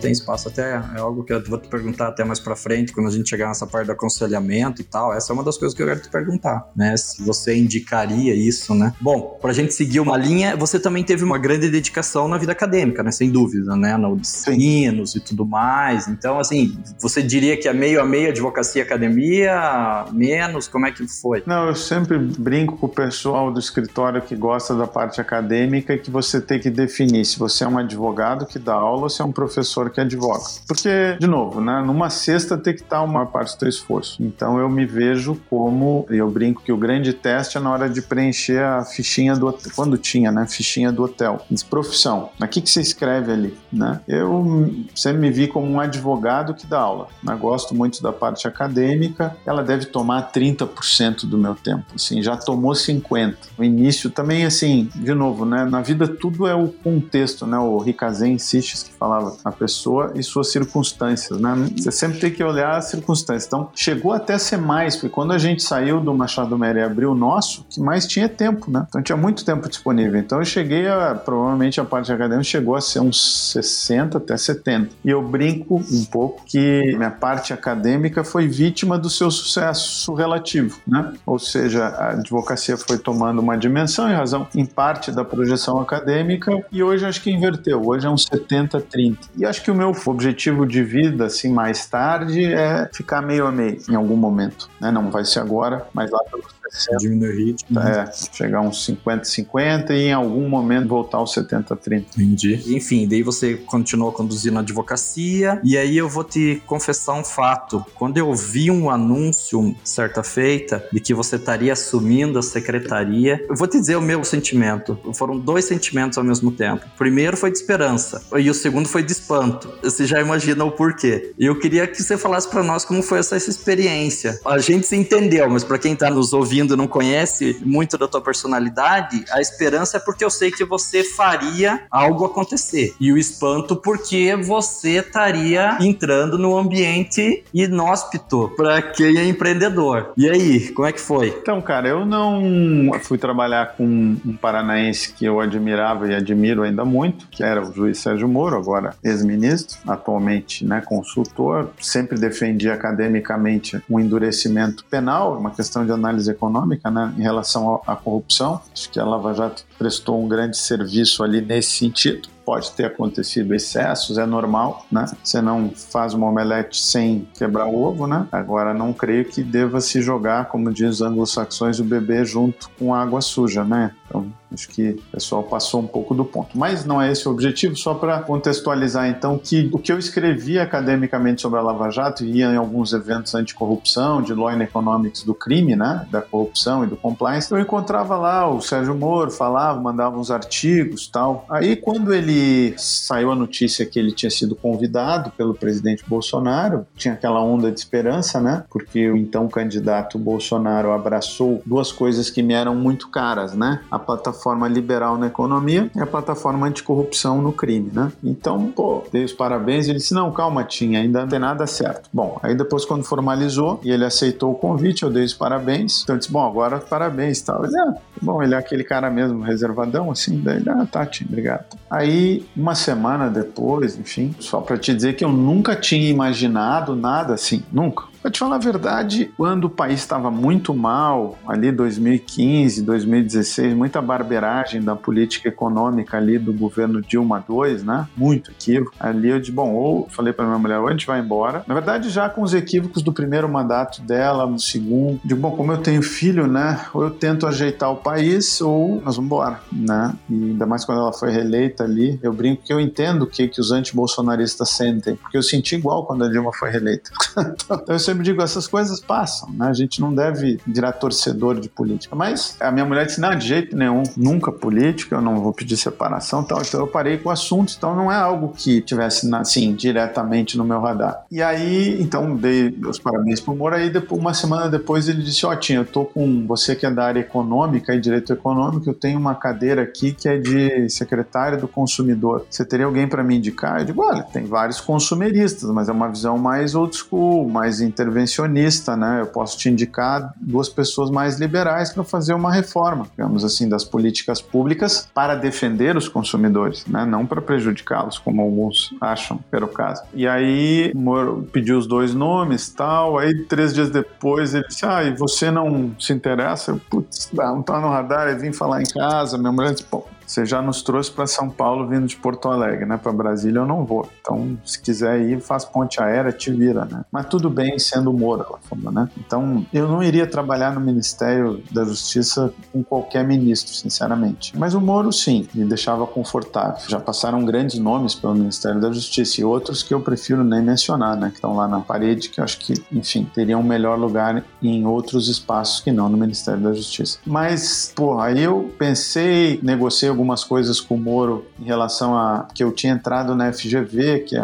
Tem 0.00 0.12
espaço 0.12 0.48
até, 0.48 0.82
é 0.96 1.00
algo 1.00 1.22
que 1.24 1.32
eu 1.32 1.42
vou 1.44 1.58
te 1.58 1.68
perguntar 1.68 2.08
até 2.08 2.24
mais 2.24 2.40
para 2.40 2.56
frente, 2.56 2.92
quando 2.92 3.08
a 3.08 3.10
gente 3.10 3.28
chegar 3.28 3.48
nessa 3.48 3.66
parte 3.66 3.86
do 3.86 3.92
aconselhamento 3.92 4.80
e 4.80 4.84
tal. 4.84 5.12
Essa 5.12 5.32
é 5.32 5.34
uma 5.34 5.44
das 5.44 5.56
coisas 5.56 5.76
que 5.76 5.82
eu 5.82 5.86
quero 5.86 6.00
te 6.00 6.08
perguntar, 6.08 6.68
né? 6.74 6.96
Se 6.96 7.22
você 7.22 7.56
indicaria 7.56 8.34
isso, 8.34 8.74
né? 8.74 8.92
Bom, 9.00 9.38
pra 9.40 9.52
gente 9.52 9.74
seguir 9.74 10.00
uma 10.00 10.16
linha, 10.16 10.56
você 10.56 10.78
também 10.78 11.04
teve 11.04 11.24
uma 11.24 11.38
grande 11.38 11.68
dedicação 11.68 12.26
na 12.28 12.38
vida 12.38 12.52
acadêmica, 12.52 13.02
né? 13.02 13.12
Sem 13.12 13.30
dúvida, 13.30 13.76
né? 13.76 13.96
No 13.96 14.18
sinos 14.24 15.14
e 15.14 15.20
tudo 15.20 15.44
mais. 15.44 16.08
Então, 16.08 16.38
assim, 16.38 16.76
você 16.98 17.22
diria 17.22 17.56
que 17.56 17.68
é 17.68 17.72
meio 17.72 18.00
a 18.00 18.04
meio 18.04 18.30
advocacia 18.30 18.82
academia, 18.82 20.06
menos? 20.12 20.66
Como 20.68 20.86
é 20.86 20.90
que 20.90 21.06
foi? 21.06 21.42
Não, 21.46 21.68
eu 21.68 21.74
sempre 21.74 22.18
brinco 22.18 22.76
com 22.76 22.86
o 22.86 22.88
pessoal 22.88 23.52
do 23.52 23.58
escritório 23.58 24.22
que 24.22 24.34
gosta 24.34 24.74
da 24.74 24.86
parte 24.86 25.20
acadêmica 25.20 25.96
que 25.98 26.10
você 26.10 26.40
tem 26.40 26.58
que 26.58 26.70
definir 26.70 27.24
se 27.24 27.38
você 27.38 27.64
é 27.64 27.68
um 27.68 27.78
advogado 27.78 28.46
que 28.46 28.58
dá 28.58 28.74
aula 28.74 29.02
ou 29.02 29.10
se 29.10 29.20
é 29.20 29.24
um 29.24 29.32
professor 29.32 29.89
professor 29.90 29.92
que 29.92 30.00
advoga. 30.00 30.44
Porque, 30.66 31.16
de 31.18 31.26
novo, 31.26 31.60
né, 31.60 31.82
numa 31.84 32.08
cesta 32.08 32.56
tem 32.56 32.74
que 32.74 32.82
estar 32.82 33.02
uma 33.02 33.26
parte 33.26 33.54
do 33.54 33.58
teu 33.58 33.68
esforço. 33.68 34.22
Então 34.22 34.58
eu 34.58 34.68
me 34.68 34.86
vejo 34.86 35.40
como, 35.50 36.06
eu 36.08 36.30
brinco 36.30 36.62
que 36.62 36.72
o 36.72 36.76
grande 36.76 37.12
teste 37.12 37.58
é 37.58 37.60
na 37.60 37.70
hora 37.70 37.88
de 37.88 38.00
preencher 38.00 38.62
a 38.62 38.84
fichinha 38.84 39.34
do 39.34 39.46
hotel, 39.46 39.72
quando 39.74 39.98
tinha, 39.98 40.30
né, 40.30 40.46
fichinha 40.46 40.92
do 40.92 41.02
hotel. 41.02 41.44
Diz 41.50 41.62
profissão. 41.62 42.30
O 42.40 42.46
que, 42.46 42.60
que 42.60 42.70
você 42.70 42.80
escreve 42.80 43.32
ali, 43.32 43.58
né? 43.72 44.00
Eu 44.08 44.72
sempre 44.94 45.18
me 45.18 45.30
vi 45.30 45.46
como 45.46 45.66
um 45.66 45.80
advogado 45.80 46.54
que 46.54 46.66
dá 46.66 46.80
aula. 46.80 47.08
Né? 47.22 47.36
Gosto 47.36 47.74
muito 47.74 48.02
da 48.02 48.12
parte 48.12 48.46
acadêmica. 48.46 49.36
Ela 49.46 49.62
deve 49.62 49.86
tomar 49.86 50.32
30% 50.32 51.26
do 51.26 51.38
meu 51.38 51.54
tempo, 51.54 51.84
assim, 51.94 52.22
já 52.22 52.36
tomou 52.36 52.74
50. 52.74 53.36
No 53.58 53.64
início 53.64 54.10
também, 54.10 54.44
assim, 54.44 54.88
de 54.94 55.14
novo, 55.14 55.44
né, 55.44 55.64
na 55.64 55.80
vida 55.80 56.06
tudo 56.06 56.46
é 56.46 56.54
o 56.54 56.68
contexto, 56.68 57.46
né? 57.46 57.58
O 57.58 57.78
Ricazem 57.78 58.38
Sitches 58.38 58.82
que 58.82 58.92
falava, 58.92 59.36
a 59.44 59.52
pessoa 59.52 59.79
e 60.14 60.22
suas 60.22 60.50
circunstâncias, 60.50 61.40
né? 61.40 61.54
Você 61.76 61.90
sempre 61.90 62.18
tem 62.18 62.30
que 62.30 62.42
olhar 62.42 62.76
as 62.76 62.86
circunstâncias. 62.86 63.46
Então, 63.46 63.70
chegou 63.74 64.12
até 64.12 64.34
a 64.34 64.38
ser 64.38 64.58
mais, 64.58 64.96
porque 64.96 65.08
quando 65.08 65.32
a 65.32 65.38
gente 65.38 65.62
saiu 65.62 66.00
do 66.00 66.14
Machado 66.14 66.56
Mera 66.58 66.80
e 66.80 66.82
abriu 66.82 67.12
o 67.12 67.14
nosso, 67.14 67.64
que 67.68 67.80
mais 67.80 68.06
tinha 68.06 68.28
tempo, 68.28 68.70
né? 68.70 68.86
Então, 68.88 69.02
tinha 69.02 69.16
muito 69.16 69.44
tempo 69.44 69.68
disponível. 69.68 70.18
Então, 70.18 70.38
eu 70.38 70.44
cheguei 70.44 70.88
a, 70.88 71.14
provavelmente, 71.14 71.80
a 71.80 71.84
parte 71.84 72.12
acadêmica 72.12 72.44
chegou 72.44 72.74
a 72.76 72.80
ser 72.80 73.00
uns 73.00 73.52
60 73.52 74.18
até 74.18 74.36
70. 74.36 74.90
E 75.04 75.10
eu 75.10 75.22
brinco 75.22 75.82
um 75.90 76.04
pouco 76.04 76.42
que 76.44 76.94
minha 76.96 77.10
parte 77.10 77.52
acadêmica 77.52 78.24
foi 78.24 78.48
vítima 78.48 78.98
do 78.98 79.10
seu 79.10 79.30
sucesso 79.30 80.14
relativo, 80.14 80.78
né? 80.86 81.12
Ou 81.26 81.38
seja, 81.38 81.86
a 81.86 82.10
advocacia 82.10 82.76
foi 82.76 82.98
tomando 82.98 83.40
uma 83.40 83.56
dimensão 83.56 84.08
em 84.08 84.14
razão, 84.14 84.46
em 84.54 84.66
parte, 84.66 85.10
da 85.10 85.24
projeção 85.24 85.80
acadêmica 85.80 86.64
e 86.70 86.82
hoje 86.82 87.04
acho 87.06 87.22
que 87.22 87.30
inverteu. 87.30 87.82
Hoje 87.86 88.06
é 88.06 88.10
uns 88.10 88.26
70-30. 88.26 89.16
E 89.36 89.44
acho 89.44 89.62
que 89.62 89.69
o 89.70 89.74
meu 89.74 89.94
objetivo 90.06 90.66
de 90.66 90.82
vida, 90.82 91.26
assim, 91.26 91.52
mais 91.52 91.86
tarde, 91.86 92.44
é 92.44 92.88
ficar 92.92 93.22
meio 93.22 93.46
a 93.46 93.52
meio 93.52 93.78
em 93.88 93.94
algum 93.94 94.16
momento. 94.16 94.68
Né? 94.80 94.90
Não 94.90 95.10
vai 95.10 95.24
ser 95.24 95.40
agora, 95.40 95.86
mas 95.94 96.10
lá 96.10 96.20
pelos 96.30 96.60
Diminuir 96.98 97.30
o 97.30 97.36
ritmo. 97.36 97.80
É, 97.80 98.10
chegar 98.32 98.60
uns 98.60 98.86
50-50 98.86 99.90
e 99.90 100.08
em 100.08 100.12
algum 100.12 100.48
momento 100.48 100.88
voltar 100.88 101.18
aos 101.18 101.34
70-30. 101.34 102.04
Entendi. 102.16 102.62
Enfim, 102.74 103.06
daí 103.08 103.22
você 103.22 103.54
continuou 103.54 104.12
conduzindo 104.12 104.58
a 104.58 104.60
advocacia. 104.60 105.60
E 105.64 105.76
aí 105.76 105.96
eu 105.96 106.08
vou 106.08 106.24
te 106.24 106.62
confessar 106.66 107.14
um 107.14 107.24
fato. 107.24 107.84
Quando 107.94 108.18
eu 108.18 108.32
vi 108.34 108.70
um 108.70 108.90
anúncio 108.90 109.74
certa 109.84 110.22
feita 110.22 110.84
de 110.92 111.00
que 111.00 111.12
você 111.12 111.36
estaria 111.36 111.72
assumindo 111.72 112.38
a 112.38 112.42
secretaria, 112.42 113.44
eu 113.48 113.56
vou 113.56 113.66
te 113.66 113.78
dizer 113.78 113.96
o 113.96 114.02
meu 114.02 114.22
sentimento. 114.24 114.98
Foram 115.14 115.38
dois 115.38 115.64
sentimentos 115.64 116.18
ao 116.18 116.24
mesmo 116.24 116.52
tempo. 116.52 116.86
O 116.86 116.98
primeiro 116.98 117.36
foi 117.36 117.50
de 117.50 117.58
esperança 117.58 118.22
e 118.36 118.48
o 118.48 118.54
segundo 118.54 118.88
foi 118.88 119.02
de 119.02 119.12
espanto. 119.12 119.59
Você 119.82 120.06
já 120.06 120.20
imagina 120.20 120.64
o 120.64 120.70
porquê. 120.70 121.32
E 121.38 121.46
eu 121.46 121.58
queria 121.58 121.86
que 121.86 122.02
você 122.02 122.16
falasse 122.16 122.48
para 122.48 122.62
nós 122.62 122.84
como 122.84 123.02
foi 123.02 123.18
essa, 123.18 123.36
essa 123.36 123.50
experiência. 123.50 124.38
A 124.46 124.58
gente 124.58 124.86
se 124.86 124.96
entendeu, 124.96 125.48
mas 125.48 125.64
para 125.64 125.78
quem 125.78 125.96
tá 125.96 126.10
nos 126.10 126.32
ouvindo 126.32 126.76
não 126.76 126.86
conhece 126.86 127.58
muito 127.64 127.96
da 127.96 128.08
tua 128.08 128.20
personalidade, 128.20 129.24
a 129.30 129.40
esperança 129.40 129.96
é 129.96 130.00
porque 130.00 130.24
eu 130.24 130.30
sei 130.30 130.50
que 130.50 130.64
você 130.64 131.04
faria 131.04 131.82
algo 131.90 132.24
acontecer. 132.24 132.94
E 133.00 133.12
o 133.12 133.18
espanto 133.18 133.76
porque 133.76 134.36
você 134.36 134.98
estaria 134.98 135.78
entrando 135.80 136.38
no 136.38 136.56
ambiente 136.56 137.44
inóspito 137.52 138.52
para 138.56 138.82
quem 138.82 139.18
é 139.18 139.24
empreendedor. 139.26 140.12
E 140.16 140.28
aí, 140.28 140.68
como 140.70 140.86
é 140.86 140.92
que 140.92 141.00
foi? 141.00 141.28
Então, 141.28 141.60
cara, 141.60 141.88
eu 141.88 142.04
não 142.04 142.90
fui 143.02 143.18
trabalhar 143.18 143.74
com 143.76 143.84
um 143.84 144.36
paranaense 144.40 145.12
que 145.12 145.24
eu 145.24 145.40
admirava 145.40 146.08
e 146.08 146.14
admiro 146.14 146.62
ainda 146.62 146.84
muito, 146.84 147.26
que 147.28 147.42
era 147.42 147.62
o 147.62 147.72
juiz 147.72 147.98
Sérgio 147.98 148.28
Moro, 148.28 148.56
agora 148.56 148.94
ex-ministro, 149.02 149.49
atualmente 149.86 150.64
né, 150.64 150.80
consultor. 150.80 151.70
Sempre 151.80 152.18
defendi 152.18 152.70
academicamente 152.70 153.82
um 153.88 153.98
endurecimento 153.98 154.84
penal, 154.84 155.38
uma 155.38 155.50
questão 155.50 155.84
de 155.84 155.92
análise 155.92 156.30
econômica 156.30 156.90
né, 156.90 157.12
em 157.16 157.22
relação 157.22 157.80
à 157.86 157.96
corrupção. 157.96 158.60
Acho 158.72 158.90
que 158.90 158.98
a 158.98 159.04
Lava 159.04 159.34
Jato 159.34 159.64
prestou 159.78 160.22
um 160.22 160.28
grande 160.28 160.56
serviço 160.56 161.22
ali 161.22 161.40
nesse 161.40 161.70
sentido 161.70 162.28
pode 162.50 162.72
ter 162.72 162.86
acontecido 162.86 163.54
excessos, 163.54 164.18
é 164.18 164.26
normal, 164.26 164.84
né? 164.90 165.04
Você 165.22 165.40
não 165.40 165.70
faz 165.70 166.14
uma 166.14 166.26
omelete 166.26 166.80
sem 166.80 167.28
quebrar 167.38 167.66
o 167.66 167.80
ovo, 167.80 168.08
né? 168.08 168.26
Agora, 168.32 168.74
não 168.74 168.92
creio 168.92 169.24
que 169.24 169.40
deva 169.40 169.80
se 169.80 170.02
jogar, 170.02 170.48
como 170.48 170.72
diz 170.72 170.96
os 170.96 171.02
anglo-saxões, 171.02 171.78
o 171.78 171.84
bebê 171.84 172.24
junto 172.24 172.68
com 172.70 172.92
água 172.92 173.20
suja, 173.20 173.62
né? 173.62 173.92
Então, 174.10 174.26
acho 174.52 174.68
que 174.68 174.90
o 174.90 175.12
pessoal 175.12 175.44
passou 175.44 175.80
um 175.80 175.86
pouco 175.86 176.12
do 176.14 176.24
ponto. 176.24 176.58
Mas 176.58 176.84
não 176.84 177.00
é 177.00 177.12
esse 177.12 177.28
o 177.28 177.30
objetivo, 177.30 177.76
só 177.76 177.94
para 177.94 178.20
contextualizar 178.20 179.08
então 179.08 179.38
que 179.38 179.70
o 179.72 179.78
que 179.78 179.92
eu 179.92 179.98
escrevi 179.98 180.58
academicamente 180.58 181.40
sobre 181.40 181.60
a 181.60 181.62
Lava 181.62 181.88
Jato 181.90 182.24
e 182.24 182.38
ia 182.38 182.46
em 182.46 182.56
alguns 182.56 182.92
eventos 182.92 183.34
anticorrupção, 183.36 184.20
de 184.20 184.34
law 184.34 184.48
and 184.48 184.62
economics 184.62 185.22
do 185.22 185.32
crime, 185.32 185.76
né, 185.76 186.06
da 186.10 186.20
corrupção 186.20 186.82
e 186.82 186.88
do 186.88 186.96
compliance, 186.96 187.50
eu 187.52 187.60
encontrava 187.60 188.16
lá 188.16 188.48
o 188.48 188.60
Sérgio 188.60 188.96
Moro, 188.96 189.30
falava, 189.30 189.80
mandava 189.80 190.18
uns 190.18 190.30
artigos, 190.30 191.06
tal. 191.06 191.46
Aí 191.48 191.76
quando 191.76 192.12
ele 192.12 192.74
saiu 192.76 193.30
a 193.30 193.36
notícia 193.36 193.86
que 193.86 193.98
ele 193.98 194.10
tinha 194.10 194.30
sido 194.30 194.56
convidado 194.56 195.30
pelo 195.30 195.54
presidente 195.54 196.04
Bolsonaro, 196.06 196.84
tinha 196.96 197.14
aquela 197.14 197.40
onda 197.40 197.70
de 197.70 197.78
esperança, 197.78 198.40
né? 198.40 198.64
Porque 198.68 199.08
o 199.08 199.16
então 199.16 199.46
candidato 199.46 200.18
Bolsonaro 200.18 200.90
abraçou 200.90 201.62
duas 201.64 201.92
coisas 201.92 202.28
que 202.28 202.42
me 202.42 202.54
eram 202.54 202.74
muito 202.74 203.08
caras, 203.08 203.54
né? 203.54 203.82
A 203.90 203.99
plataforma 204.00 204.66
liberal 204.66 205.16
na 205.16 205.28
economia 205.28 205.90
e 205.94 206.00
a 206.00 206.06
plataforma 206.06 206.66
anticorrupção 206.66 207.40
no 207.40 207.52
crime, 207.52 207.90
né? 207.92 208.12
Então, 208.22 208.66
pô, 208.66 209.04
dei 209.12 209.24
os 209.24 209.32
parabéns. 209.32 209.88
Ele 209.88 209.98
disse: 209.98 210.14
não, 210.14 210.32
calma, 210.32 210.64
tinha, 210.64 211.00
ainda 211.00 211.22
não 211.22 211.28
tem 211.28 211.38
nada 211.38 211.66
certo. 211.66 212.08
Bom, 212.12 212.38
aí 212.42 212.54
depois, 212.54 212.84
quando 212.84 213.04
formalizou 213.04 213.80
e 213.82 213.90
ele 213.90 214.04
aceitou 214.04 214.52
o 214.52 214.54
convite, 214.54 215.02
eu 215.02 215.10
dei 215.10 215.24
os 215.24 215.34
parabéns. 215.34 216.02
Então, 216.02 216.16
eu 216.16 216.18
disse: 216.18 216.32
bom, 216.32 216.46
agora 216.46 216.78
parabéns 216.78 217.40
tal. 217.42 217.64
Ele, 217.64 217.76
ah, 217.76 217.94
bom, 218.20 218.42
ele 218.42 218.54
é 218.54 218.58
aquele 218.58 218.84
cara 218.84 219.10
mesmo, 219.10 219.42
reservadão, 219.42 220.10
assim. 220.10 220.40
Daí, 220.40 220.62
ah, 220.68 220.86
Tati, 220.90 221.24
tá, 221.24 221.28
obrigado. 221.28 221.64
Aí, 221.90 222.44
uma 222.56 222.74
semana 222.74 223.28
depois, 223.28 223.98
enfim, 223.98 224.34
só 224.38 224.60
para 224.60 224.78
te 224.78 224.94
dizer 224.94 225.14
que 225.14 225.24
eu 225.24 225.30
nunca 225.30 225.76
tinha 225.76 226.08
imaginado 226.08 226.96
nada 226.96 227.34
assim, 227.34 227.62
nunca. 227.72 228.09
Pra 228.22 228.30
te 228.30 228.38
falar 228.38 228.56
a 228.56 228.58
verdade, 228.58 229.32
quando 229.34 229.64
o 229.64 229.70
país 229.70 230.00
estava 230.00 230.30
muito 230.30 230.74
mal, 230.74 231.38
ali 231.46 231.72
2015, 231.72 232.82
2016, 232.82 233.72
muita 233.72 234.02
barberagem 234.02 234.82
da 234.82 234.94
política 234.94 235.48
econômica 235.48 236.18
ali 236.18 236.38
do 236.38 236.52
governo 236.52 237.00
Dilma 237.00 237.42
II, 237.48 237.82
né? 237.82 238.06
Muito 238.14 238.50
equívoco. 238.50 238.94
Ali 239.00 239.30
eu 239.30 239.40
disse, 239.40 239.52
bom, 239.52 239.72
ou 239.72 240.06
falei 240.10 240.34
para 240.34 240.44
minha 240.44 240.58
mulher, 240.58 240.78
ou 240.78 240.88
a 240.88 240.90
gente 240.90 241.06
vai 241.06 241.18
embora. 241.18 241.64
Na 241.66 241.72
verdade, 241.72 242.10
já 242.10 242.28
com 242.28 242.42
os 242.42 242.52
equívocos 242.52 243.02
do 243.02 243.10
primeiro 243.10 243.48
mandato 243.48 244.02
dela, 244.02 244.46
no 244.46 244.60
segundo, 244.60 245.18
digo, 245.24 245.40
bom, 245.40 245.52
como 245.52 245.72
eu 245.72 245.78
tenho 245.78 246.02
filho, 246.02 246.46
né? 246.46 246.78
Ou 246.92 247.04
eu 247.04 247.10
tento 247.10 247.46
ajeitar 247.46 247.90
o 247.90 247.96
país, 247.96 248.60
ou 248.60 249.00
nós 249.02 249.16
vamos 249.16 249.28
embora, 249.28 249.60
né? 249.72 250.12
E 250.28 250.34
ainda 250.34 250.66
mais 250.66 250.84
quando 250.84 251.00
ela 251.00 251.12
foi 251.12 251.30
reeleita 251.30 251.84
ali, 251.84 252.20
eu 252.22 252.34
brinco 252.34 252.62
que 252.64 252.72
eu 252.72 252.78
entendo 252.78 253.22
o 253.22 253.26
que, 253.26 253.48
que 253.48 253.62
os 253.62 253.72
anti-bolsonaristas 253.72 254.68
sentem, 254.68 255.16
porque 255.16 255.38
eu 255.38 255.42
senti 255.42 255.74
igual 255.74 256.04
quando 256.04 256.24
a 256.24 256.28
Dilma 256.28 256.52
foi 256.52 256.70
reeleita. 256.70 257.10
então, 257.64 257.82
eu 257.88 257.98
sempre 258.10 258.24
digo, 258.24 258.42
essas 258.42 258.66
coisas 258.66 259.00
passam, 259.00 259.50
né? 259.52 259.68
A 259.68 259.72
gente 259.72 260.00
não 260.00 260.12
deve 260.12 260.58
virar 260.66 260.92
torcedor 260.92 261.60
de 261.60 261.68
política. 261.68 262.14
Mas 262.16 262.56
a 262.60 262.70
minha 262.70 262.84
mulher 262.84 263.06
disse, 263.06 263.20
não, 263.20 263.34
de 263.36 263.46
jeito 263.46 263.76
nenhum, 263.76 264.02
nunca 264.16 264.50
política, 264.50 265.16
eu 265.16 265.22
não 265.22 265.40
vou 265.40 265.52
pedir 265.52 265.76
separação 265.76 266.42
tal. 266.42 266.60
Então 266.60 266.80
eu 266.80 266.86
parei 266.86 267.18
com 267.18 267.28
o 267.28 267.32
assunto, 267.32 267.74
então 267.76 267.94
não 267.94 268.10
é 268.10 268.16
algo 268.16 268.52
que 268.56 268.80
tivesse, 268.80 269.32
assim, 269.34 269.74
diretamente 269.74 270.58
no 270.58 270.64
meu 270.64 270.80
radar. 270.80 271.24
E 271.30 271.42
aí, 271.42 272.00
então, 272.02 272.34
dei 272.34 272.76
os 272.86 272.98
parabéns 272.98 273.40
pro 273.40 273.54
Moro, 273.54 273.76
aí 273.76 273.90
depois, 273.90 274.20
uma 274.20 274.34
semana 274.34 274.68
depois 274.68 275.08
ele 275.08 275.22
disse, 275.22 275.46
ó, 275.46 275.54
Tinha, 275.54 275.78
eu 275.78 275.84
tô 275.84 276.04
com 276.04 276.46
você 276.46 276.74
que 276.74 276.84
é 276.84 276.90
da 276.90 277.04
área 277.04 277.20
econômica 277.20 277.94
e 277.94 278.00
direito 278.00 278.32
econômico, 278.32 278.88
eu 278.88 278.94
tenho 278.94 279.18
uma 279.18 279.34
cadeira 279.34 279.82
aqui 279.82 280.12
que 280.12 280.28
é 280.28 280.38
de 280.38 280.88
secretário 280.88 281.60
do 281.60 281.68
consumidor. 281.68 282.46
Você 282.50 282.64
teria 282.64 282.86
alguém 282.86 283.06
para 283.06 283.22
me 283.22 283.36
indicar? 283.36 283.80
Eu 283.80 283.86
digo, 283.86 284.02
olha, 284.02 284.22
tem 284.22 284.44
vários 284.44 284.80
consumeristas, 284.80 285.70
mas 285.70 285.88
é 285.88 285.92
uma 285.92 286.08
visão 286.08 286.36
mais 286.38 286.74
old 286.74 286.96
school, 286.96 287.48
mais 287.48 287.80
intervencionista, 288.00 288.96
né? 288.96 289.20
Eu 289.20 289.26
posso 289.26 289.58
te 289.58 289.68
indicar 289.68 290.32
duas 290.40 290.68
pessoas 290.68 291.10
mais 291.10 291.38
liberais 291.38 291.92
para 291.92 292.02
fazer 292.02 292.34
uma 292.34 292.52
reforma, 292.52 293.06
digamos 293.10 293.44
assim, 293.44 293.68
das 293.68 293.84
políticas 293.84 294.40
públicas 294.40 295.08
para 295.14 295.34
defender 295.34 295.96
os 295.96 296.08
consumidores, 296.08 296.86
né? 296.86 297.04
Não 297.04 297.26
para 297.26 297.42
prejudicá-los, 297.42 298.18
como 298.18 298.40
alguns 298.40 298.94
acham, 299.00 299.38
pelo 299.50 299.68
caso. 299.68 300.02
E 300.14 300.26
aí 300.26 300.92
Moro 300.94 301.48
pediu 301.52 301.78
os 301.78 301.86
dois 301.86 302.14
nomes, 302.14 302.70
tal. 302.70 303.18
Aí 303.18 303.34
três 303.44 303.74
dias 303.74 303.90
depois 303.90 304.54
ele 304.54 304.66
disse: 304.66 304.86
Ah, 304.86 305.02
e 305.04 305.14
você 305.14 305.50
não 305.50 305.94
se 305.98 306.12
interessa? 306.12 306.80
Putz, 306.88 307.30
não 307.32 307.62
tá 307.62 307.80
no 307.80 307.88
radar. 307.88 308.28
Eu 308.28 308.38
vim 308.38 308.52
falar 308.52 308.80
em 308.80 308.86
casa. 308.86 309.36
Minha 309.36 309.52
mulher 309.52 309.72
disse: 309.72 309.84
Pô, 309.84 310.04
você 310.30 310.46
já 310.46 310.62
nos 310.62 310.80
trouxe 310.82 311.10
para 311.10 311.26
São 311.26 311.50
Paulo 311.50 311.88
vindo 311.88 312.06
de 312.06 312.16
Porto 312.16 312.48
Alegre, 312.48 312.86
né? 312.86 312.96
Para 312.96 313.12
Brasília 313.12 313.58
eu 313.58 313.66
não 313.66 313.84
vou. 313.84 314.08
Então, 314.20 314.56
se 314.64 314.80
quiser 314.80 315.20
ir, 315.20 315.40
faz 315.40 315.64
ponte 315.64 316.00
aérea, 316.00 316.30
te 316.30 316.52
vira, 316.52 316.84
né? 316.84 317.04
Mas 317.10 317.26
tudo 317.26 317.50
bem 317.50 317.78
sendo 317.80 318.12
Moura, 318.12 318.46
ela 318.48 318.58
falou, 318.62 318.92
né? 318.92 319.08
Então, 319.18 319.66
eu 319.72 319.88
não 319.88 320.00
iria 320.00 320.26
trabalhar 320.28 320.72
no 320.72 320.80
Ministério 320.80 321.60
da 321.72 321.84
Justiça 321.84 322.52
com 322.72 322.84
qualquer 322.84 323.26
ministro, 323.26 323.74
sinceramente. 323.74 324.56
Mas 324.56 324.72
o 324.72 324.80
Moro, 324.80 325.12
sim, 325.12 325.48
me 325.52 325.64
deixava 325.64 326.06
confortável. 326.06 326.78
Já 326.88 327.00
passaram 327.00 327.44
grandes 327.44 327.80
nomes 327.80 328.14
pelo 328.14 328.34
Ministério 328.34 328.80
da 328.80 328.92
Justiça 328.92 329.40
e 329.40 329.44
outros 329.44 329.82
que 329.82 329.92
eu 329.92 330.00
prefiro 330.00 330.44
nem 330.44 330.62
mencionar, 330.62 331.16
né? 331.16 331.30
Que 331.30 331.36
estão 331.36 331.56
lá 331.56 331.66
na 331.66 331.80
parede, 331.80 332.28
que 332.28 332.38
eu 332.38 332.44
acho 332.44 332.58
que, 332.60 332.74
enfim, 332.92 333.28
teriam 333.34 333.60
um 333.60 333.64
melhor 333.64 333.98
lugar 333.98 334.44
em 334.62 334.86
outros 334.86 335.28
espaços 335.28 335.80
que 335.80 335.90
não 335.90 336.08
no 336.08 336.16
Ministério 336.16 336.60
da 336.60 336.72
Justiça. 336.72 337.18
Mas, 337.26 337.92
pô, 337.96 338.20
aí 338.20 338.40
eu 338.44 338.72
pensei, 338.78 339.58
negociei 339.60 340.19
algumas 340.20 340.44
coisas 340.44 340.80
com 340.80 340.96
o 340.96 340.98
Moro 340.98 341.46
em 341.58 341.64
relação 341.64 342.16
a 342.16 342.46
que 342.54 342.62
eu 342.62 342.70
tinha 342.70 342.92
entrado 342.92 343.34
na 343.34 343.50
FGV, 343.52 344.20
que 344.20 344.36
é, 344.36 344.42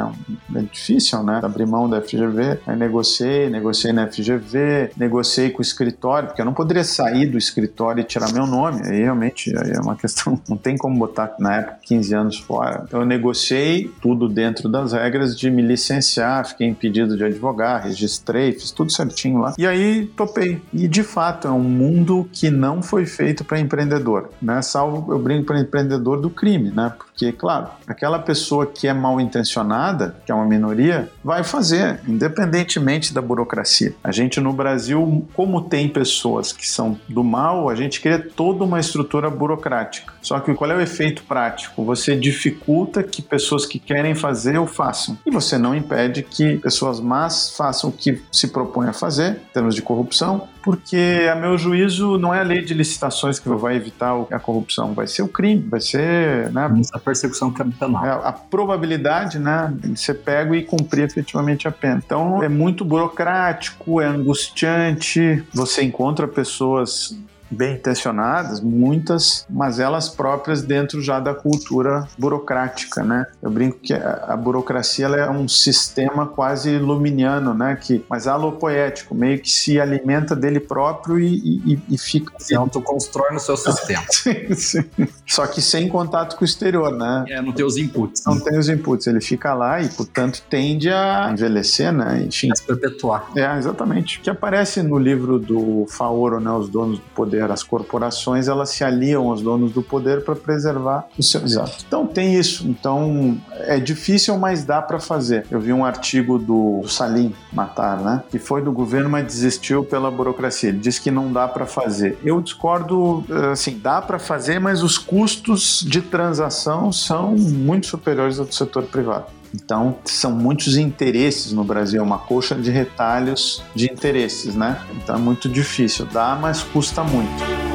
é 0.55 0.63
difícil, 0.73 1.23
né? 1.23 1.41
Abrir 1.43 1.67
mão 1.67 1.89
da 1.89 2.01
FGV. 2.01 2.59
Aí 2.67 2.77
negociei, 2.77 3.51
negociei 3.51 3.93
na 3.93 4.07
FGV, 4.09 4.93
negociei 4.97 5.51
com 5.51 5.59
o 5.59 5.63
escritório, 5.63 6.29
porque 6.29 6.41
eu 6.41 6.47
não 6.47 6.55
poderia 6.55 6.85
sair 6.85 7.27
do 7.27 7.37
escritório 7.37 8.01
e 8.01 8.05
tirar 8.05 8.33
meu 8.33 8.47
nome. 8.47 8.83
Aí 8.87 9.03
realmente 9.03 9.55
aí 9.57 9.73
é 9.73 9.81
uma 9.81 9.97
questão, 9.97 10.41
não 10.49 10.57
tem 10.57 10.77
como 10.77 10.99
botar 10.99 11.35
na 11.39 11.57
época 11.57 11.79
15 11.83 12.15
anos 12.15 12.39
fora. 12.39 12.85
Então 12.87 13.01
eu 13.01 13.07
negociei 13.07 13.93
tudo 14.01 14.29
dentro 14.29 14.69
das 14.69 14.93
regras 14.93 15.39
de 15.39 15.51
me 15.51 15.61
licenciar, 15.63 16.47
fiquei 16.47 16.67
impedido 16.67 17.17
de 17.17 17.25
advogar, 17.25 17.83
registrei, 17.85 18.53
fiz 18.53 18.71
tudo 18.71 18.91
certinho 18.91 19.41
lá. 19.41 19.55
E 19.59 19.67
aí 19.67 20.07
topei. 20.17 20.63
E 20.73 20.89
de 20.89 21.03
fato 21.03 21.47
é 21.47 21.51
um 21.51 21.61
mundo 21.61 22.29
que 22.33 22.51
não 22.51 22.83
foi 22.83 23.05
feito 23.05 23.45
para 23.45 23.61
empreendedor, 23.61 24.31
né? 24.41 24.63
Salvo 24.63 25.13
eu 25.13 25.19
brinco 25.19 25.45
para 25.45 25.61
empreendedor 25.67 26.21
do 26.21 26.31
crime, 26.31 26.71
né? 26.71 26.93
Porque, 26.97 27.33
claro, 27.33 27.69
aquela 27.87 28.19
pessoa 28.19 28.67
que 28.67 28.87
é 28.87 28.93
mal 28.93 29.21
intencionada, 29.21 30.17
que 30.25 30.33
é 30.33 30.35
uma 30.35 30.45
minoria, 30.47 31.11
vai 31.23 31.45
fazer, 31.45 32.01
independentemente 32.07 33.13
da 33.13 33.21
burocracia. 33.21 33.95
A 34.03 34.13
gente 34.13 34.41
no 34.41 34.53
Brasil, 34.53 35.27
como 35.35 35.63
tem 35.63 35.89
pessoas 35.89 36.53
que 36.53 36.69
são 36.69 36.99
do 37.09 37.25
mal, 37.25 37.69
a 37.69 37.75
gente 37.75 38.01
cria 38.01 38.19
toda 38.19 38.65
uma 38.65 38.81
estrutura 38.81 39.31
burocrática. 39.31 40.15
Só 40.23 40.41
que 40.41 40.55
qual 40.55 40.71
é 40.71 40.77
o 40.77 40.81
efeito 40.81 41.23
prático? 41.25 41.85
Você 41.85 42.17
dificulta 42.17 43.03
que 43.03 43.23
pessoas 43.23 43.67
que 43.67 43.79
querem 43.79 44.15
fazer 44.15 44.59
o 44.59 44.67
façam. 44.67 45.17
E 45.27 45.31
você 45.31 45.59
não 45.59 45.75
impede 45.75 46.23
que 46.23 46.59
pessoas 46.59 47.01
más 47.01 47.55
façam 47.57 47.91
o 47.91 47.93
que 47.93 48.23
se 48.33 48.49
propõe 48.49 48.89
a 48.89 48.93
fazer, 48.93 49.41
em 49.51 49.53
termos 49.53 49.75
de 49.75 49.83
corrupção, 49.83 50.49
porque, 50.67 51.29
a 51.31 51.37
meu 51.37 51.57
juízo, 51.57 52.19
não 52.19 52.35
é 52.35 52.41
a 52.41 52.43
lei 52.43 52.61
de 52.61 52.75
licitações 52.75 53.39
que 53.39 53.49
vai 53.49 53.77
evitar 53.77 54.27
a 54.33 54.41
corrupção, 54.41 54.95
vai 54.95 55.07
ser 55.07 55.23
o 55.23 55.29
crime, 55.29 55.65
vai 55.69 55.81
ser. 55.81 56.51
Né, 56.51 56.83
a 56.93 56.99
persecução 56.99 57.53
capital. 57.53 58.05
É, 58.05 58.11
a 58.11 58.33
probabilidade 58.33 59.39
né, 59.39 59.73
de 59.73 59.97
ser 59.97 60.15
pego 60.15 60.57
e 60.57 60.65
cumprir 60.65 61.05
efetivamente 61.05 61.69
a 61.69 61.71
pena. 61.71 62.03
Então, 62.05 62.43
é 62.43 62.49
muito 62.49 62.85
burocrático, 62.85 64.01
é 64.01 64.07
angustiante, 64.07 65.45
você 65.55 65.85
encontra 65.85 66.27
pessoas 66.27 67.17
bem 67.51 67.75
intencionadas, 67.75 68.61
muitas, 68.61 69.47
mas 69.49 69.79
elas 69.79 70.09
próprias 70.09 70.63
dentro 70.63 71.01
já 71.01 71.21
da 71.21 71.35
cultura 71.35 72.07
burocrática, 72.19 73.03
né? 73.03 73.27
Eu 73.43 73.51
brinco 73.51 73.79
que 73.79 73.93
a, 73.93 74.37
burocracia 74.37 75.07
é 75.07 75.31
um 75.31 75.49
sistema 75.49 76.27
quase 76.27 76.79
luminiano, 76.79 77.55
né? 77.55 77.77
Que, 77.81 78.05
mas 78.09 78.27
alopoético, 78.27 79.15
meio 79.15 79.41
que 79.41 79.51
se 79.51 79.81
alimenta 79.81 80.35
dele 80.35 80.61
próprio 80.61 81.19
e, 81.19 81.63
e, 81.65 81.83
e 81.91 81.99
fica... 81.99 82.33
Se 82.39 82.55
autoconstrói 82.55 83.33
no 83.33 83.41
seu 83.41 83.57
sistema. 83.57 84.05
sim, 84.11 84.55
sim. 84.55 84.85
Só 85.27 85.47
que 85.47 85.61
sem 85.61 85.89
contato 85.89 86.37
com 86.37 86.43
o 86.43 86.45
exterior, 86.45 86.93
né? 86.93 87.25
É, 87.29 87.43
não 87.43 87.53
tem 87.53 87.65
os 87.65 87.77
inputs. 87.77 88.23
Não 88.27 88.39
tem 88.39 88.59
os 88.59 88.69
inputs, 88.69 89.07
ele 89.07 89.21
fica 89.21 89.55
lá 89.55 89.81
e, 89.81 89.89
portanto, 89.89 90.43
tende 90.49 90.91
a 90.91 91.31
envelhecer, 91.33 91.93
né? 91.93 92.25
Enfim. 92.27 92.51
A 92.53 92.57
se 92.57 92.63
perpetuar. 92.63 93.31
É, 93.37 93.57
exatamente. 93.57 94.21
Que 94.21 94.31
aparece 94.31 94.83
no 94.83 94.99
livro 94.99 95.39
do 95.39 95.87
Faoro, 95.89 96.41
né? 96.41 96.51
Os 96.51 96.69
donos 96.69 96.99
do 96.99 97.05
poder 97.15 97.36
poder. 97.37 97.51
As 97.51 97.63
corporações 97.63 98.49
elas 98.49 98.71
se 98.71 98.83
aliam 98.83 99.31
aos 99.31 99.43
donos 99.43 99.73
do 99.73 99.83
poder 99.83 100.25
para 100.25 100.35
preservar 100.35 101.07
o 101.19 101.23
seu 101.23 101.43
exato. 101.43 101.85
Então 101.87 102.07
tem 102.07 102.35
isso. 102.35 102.67
Então 102.67 103.37
é 103.53 103.79
difícil, 103.79 104.37
mas 104.39 104.65
dá 104.65 104.81
para 104.81 104.99
fazer. 104.99 105.47
Eu 105.51 105.61
vi 105.61 105.73
um 105.73 105.85
artigo 105.85 106.39
do 106.39 106.83
Salim 106.89 107.35
Matar, 107.53 108.01
né? 108.01 108.23
Que 108.31 108.39
foi 108.39 108.63
do 108.63 108.73
governo, 108.73 109.11
mas 109.11 109.27
desistiu 109.27 109.85
pela 109.85 110.11
burocracia. 110.11 110.71
Ele 110.71 110.79
disse 110.79 111.01
que 111.01 111.11
não 111.11 111.33
dá 111.33 111.47
para 111.47 111.67
fazer. 111.67 112.19
Eu 112.25 112.41
discordo, 112.41 113.25
assim, 113.53 113.79
dá 113.79 114.01
para 114.01 114.19
fazer, 114.19 114.59
mas 114.59 114.83
os 114.83 114.99
custos 114.99 115.85
de 115.87 116.01
transação 116.01 116.93
são 116.93 117.33
muito 117.33 117.87
superiores 117.87 118.39
ao 118.39 118.47
do 118.47 118.55
setor 118.55 118.85
privado. 118.85 119.27
Então, 119.55 119.97
são 120.05 120.33
muitos 120.33 120.77
interesses 120.77 121.53
no 121.53 121.65
Brasil, 121.65 122.03
uma 122.03 122.19
coxa 122.19 122.55
de 122.55 122.71
retalhos 122.71 123.63
de 123.75 123.91
interesses, 123.91 124.55
né? 124.55 124.81
Então 124.95 125.17
é 125.17 125.19
muito 125.19 125.49
difícil. 125.49 126.07
Dá, 126.07 126.37
mas 126.41 126.63
custa 126.63 127.03
muito. 127.03 127.66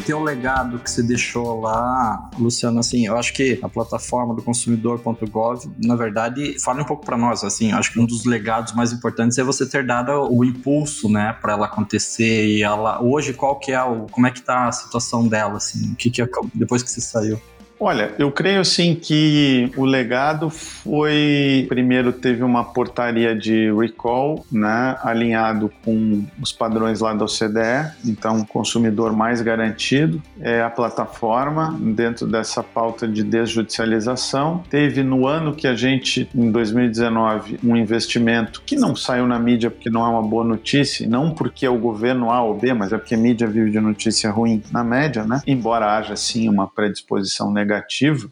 Teu 0.00 0.22
legado 0.22 0.78
que 0.78 0.90
você 0.90 1.02
deixou 1.02 1.60
lá, 1.60 2.30
Luciano, 2.38 2.80
assim, 2.80 3.06
eu 3.06 3.16
acho 3.16 3.32
que 3.32 3.58
a 3.62 3.68
plataforma 3.68 4.34
do 4.34 4.42
consumidor.gov, 4.42 5.70
na 5.82 5.96
verdade, 5.96 6.58
fala 6.60 6.82
um 6.82 6.84
pouco 6.84 7.04
para 7.04 7.16
nós, 7.16 7.44
assim, 7.44 7.72
eu 7.72 7.78
acho 7.78 7.92
que 7.92 8.00
um 8.00 8.06
dos 8.06 8.24
legados 8.24 8.72
mais 8.74 8.92
importantes 8.92 9.38
é 9.38 9.42
você 9.42 9.66
ter 9.66 9.86
dado 9.86 10.12
o 10.30 10.44
impulso, 10.44 11.08
né, 11.08 11.36
para 11.40 11.52
ela 11.52 11.66
acontecer 11.66 12.46
e 12.46 12.62
ela 12.62 13.02
hoje 13.02 13.32
qual 13.32 13.58
que 13.58 13.72
é 13.72 13.82
o 13.82 14.06
como 14.10 14.26
é 14.26 14.30
que 14.30 14.42
tá 14.42 14.68
a 14.68 14.72
situação 14.72 15.26
dela, 15.26 15.56
assim, 15.56 15.92
o 15.92 15.96
que 15.96 16.10
que 16.10 16.22
depois 16.54 16.82
que 16.82 16.90
você 16.90 17.00
saiu? 17.00 17.40
Olha, 17.82 18.12
eu 18.18 18.30
creio 18.30 18.60
assim 18.60 18.94
que 18.94 19.72
o 19.74 19.86
legado 19.86 20.50
foi 20.50 21.64
primeiro 21.66 22.12
teve 22.12 22.42
uma 22.42 22.62
portaria 22.62 23.34
de 23.34 23.72
recall, 23.72 24.44
né, 24.52 24.98
alinhado 25.02 25.72
com 25.82 26.22
os 26.42 26.52
padrões 26.52 27.00
lá 27.00 27.14
da 27.14 27.24
OCDE, 27.24 27.90
então 28.04 28.44
consumidor 28.44 29.16
mais 29.16 29.40
garantido 29.40 30.22
é 30.42 30.60
a 30.60 30.68
plataforma 30.68 31.74
dentro 31.80 32.26
dessa 32.26 32.62
pauta 32.62 33.08
de 33.08 33.24
desjudicialização. 33.24 34.62
Teve 34.68 35.02
no 35.02 35.26
ano 35.26 35.54
que 35.54 35.66
a 35.66 35.74
gente 35.74 36.28
em 36.34 36.50
2019 36.50 37.60
um 37.64 37.74
investimento 37.74 38.60
que 38.60 38.76
não 38.76 38.94
saiu 38.94 39.26
na 39.26 39.38
mídia 39.38 39.70
porque 39.70 39.88
não 39.88 40.04
é 40.04 40.08
uma 40.10 40.22
boa 40.22 40.44
notícia, 40.44 41.08
não 41.08 41.30
porque 41.30 41.64
é 41.64 41.70
o 41.70 41.78
governo 41.78 42.30
A 42.30 42.42
ou 42.42 42.52
B, 42.52 42.74
mas 42.74 42.92
é 42.92 42.98
porque 42.98 43.14
a 43.14 43.18
mídia 43.18 43.46
vive 43.46 43.70
de 43.70 43.80
notícia 43.80 44.30
ruim 44.30 44.62
na 44.70 44.84
média, 44.84 45.24
né? 45.24 45.40
Embora 45.46 45.96
haja 45.96 46.14
sim 46.14 46.46
uma 46.46 46.68
predisposição 46.68 47.50
negativa 47.50 47.69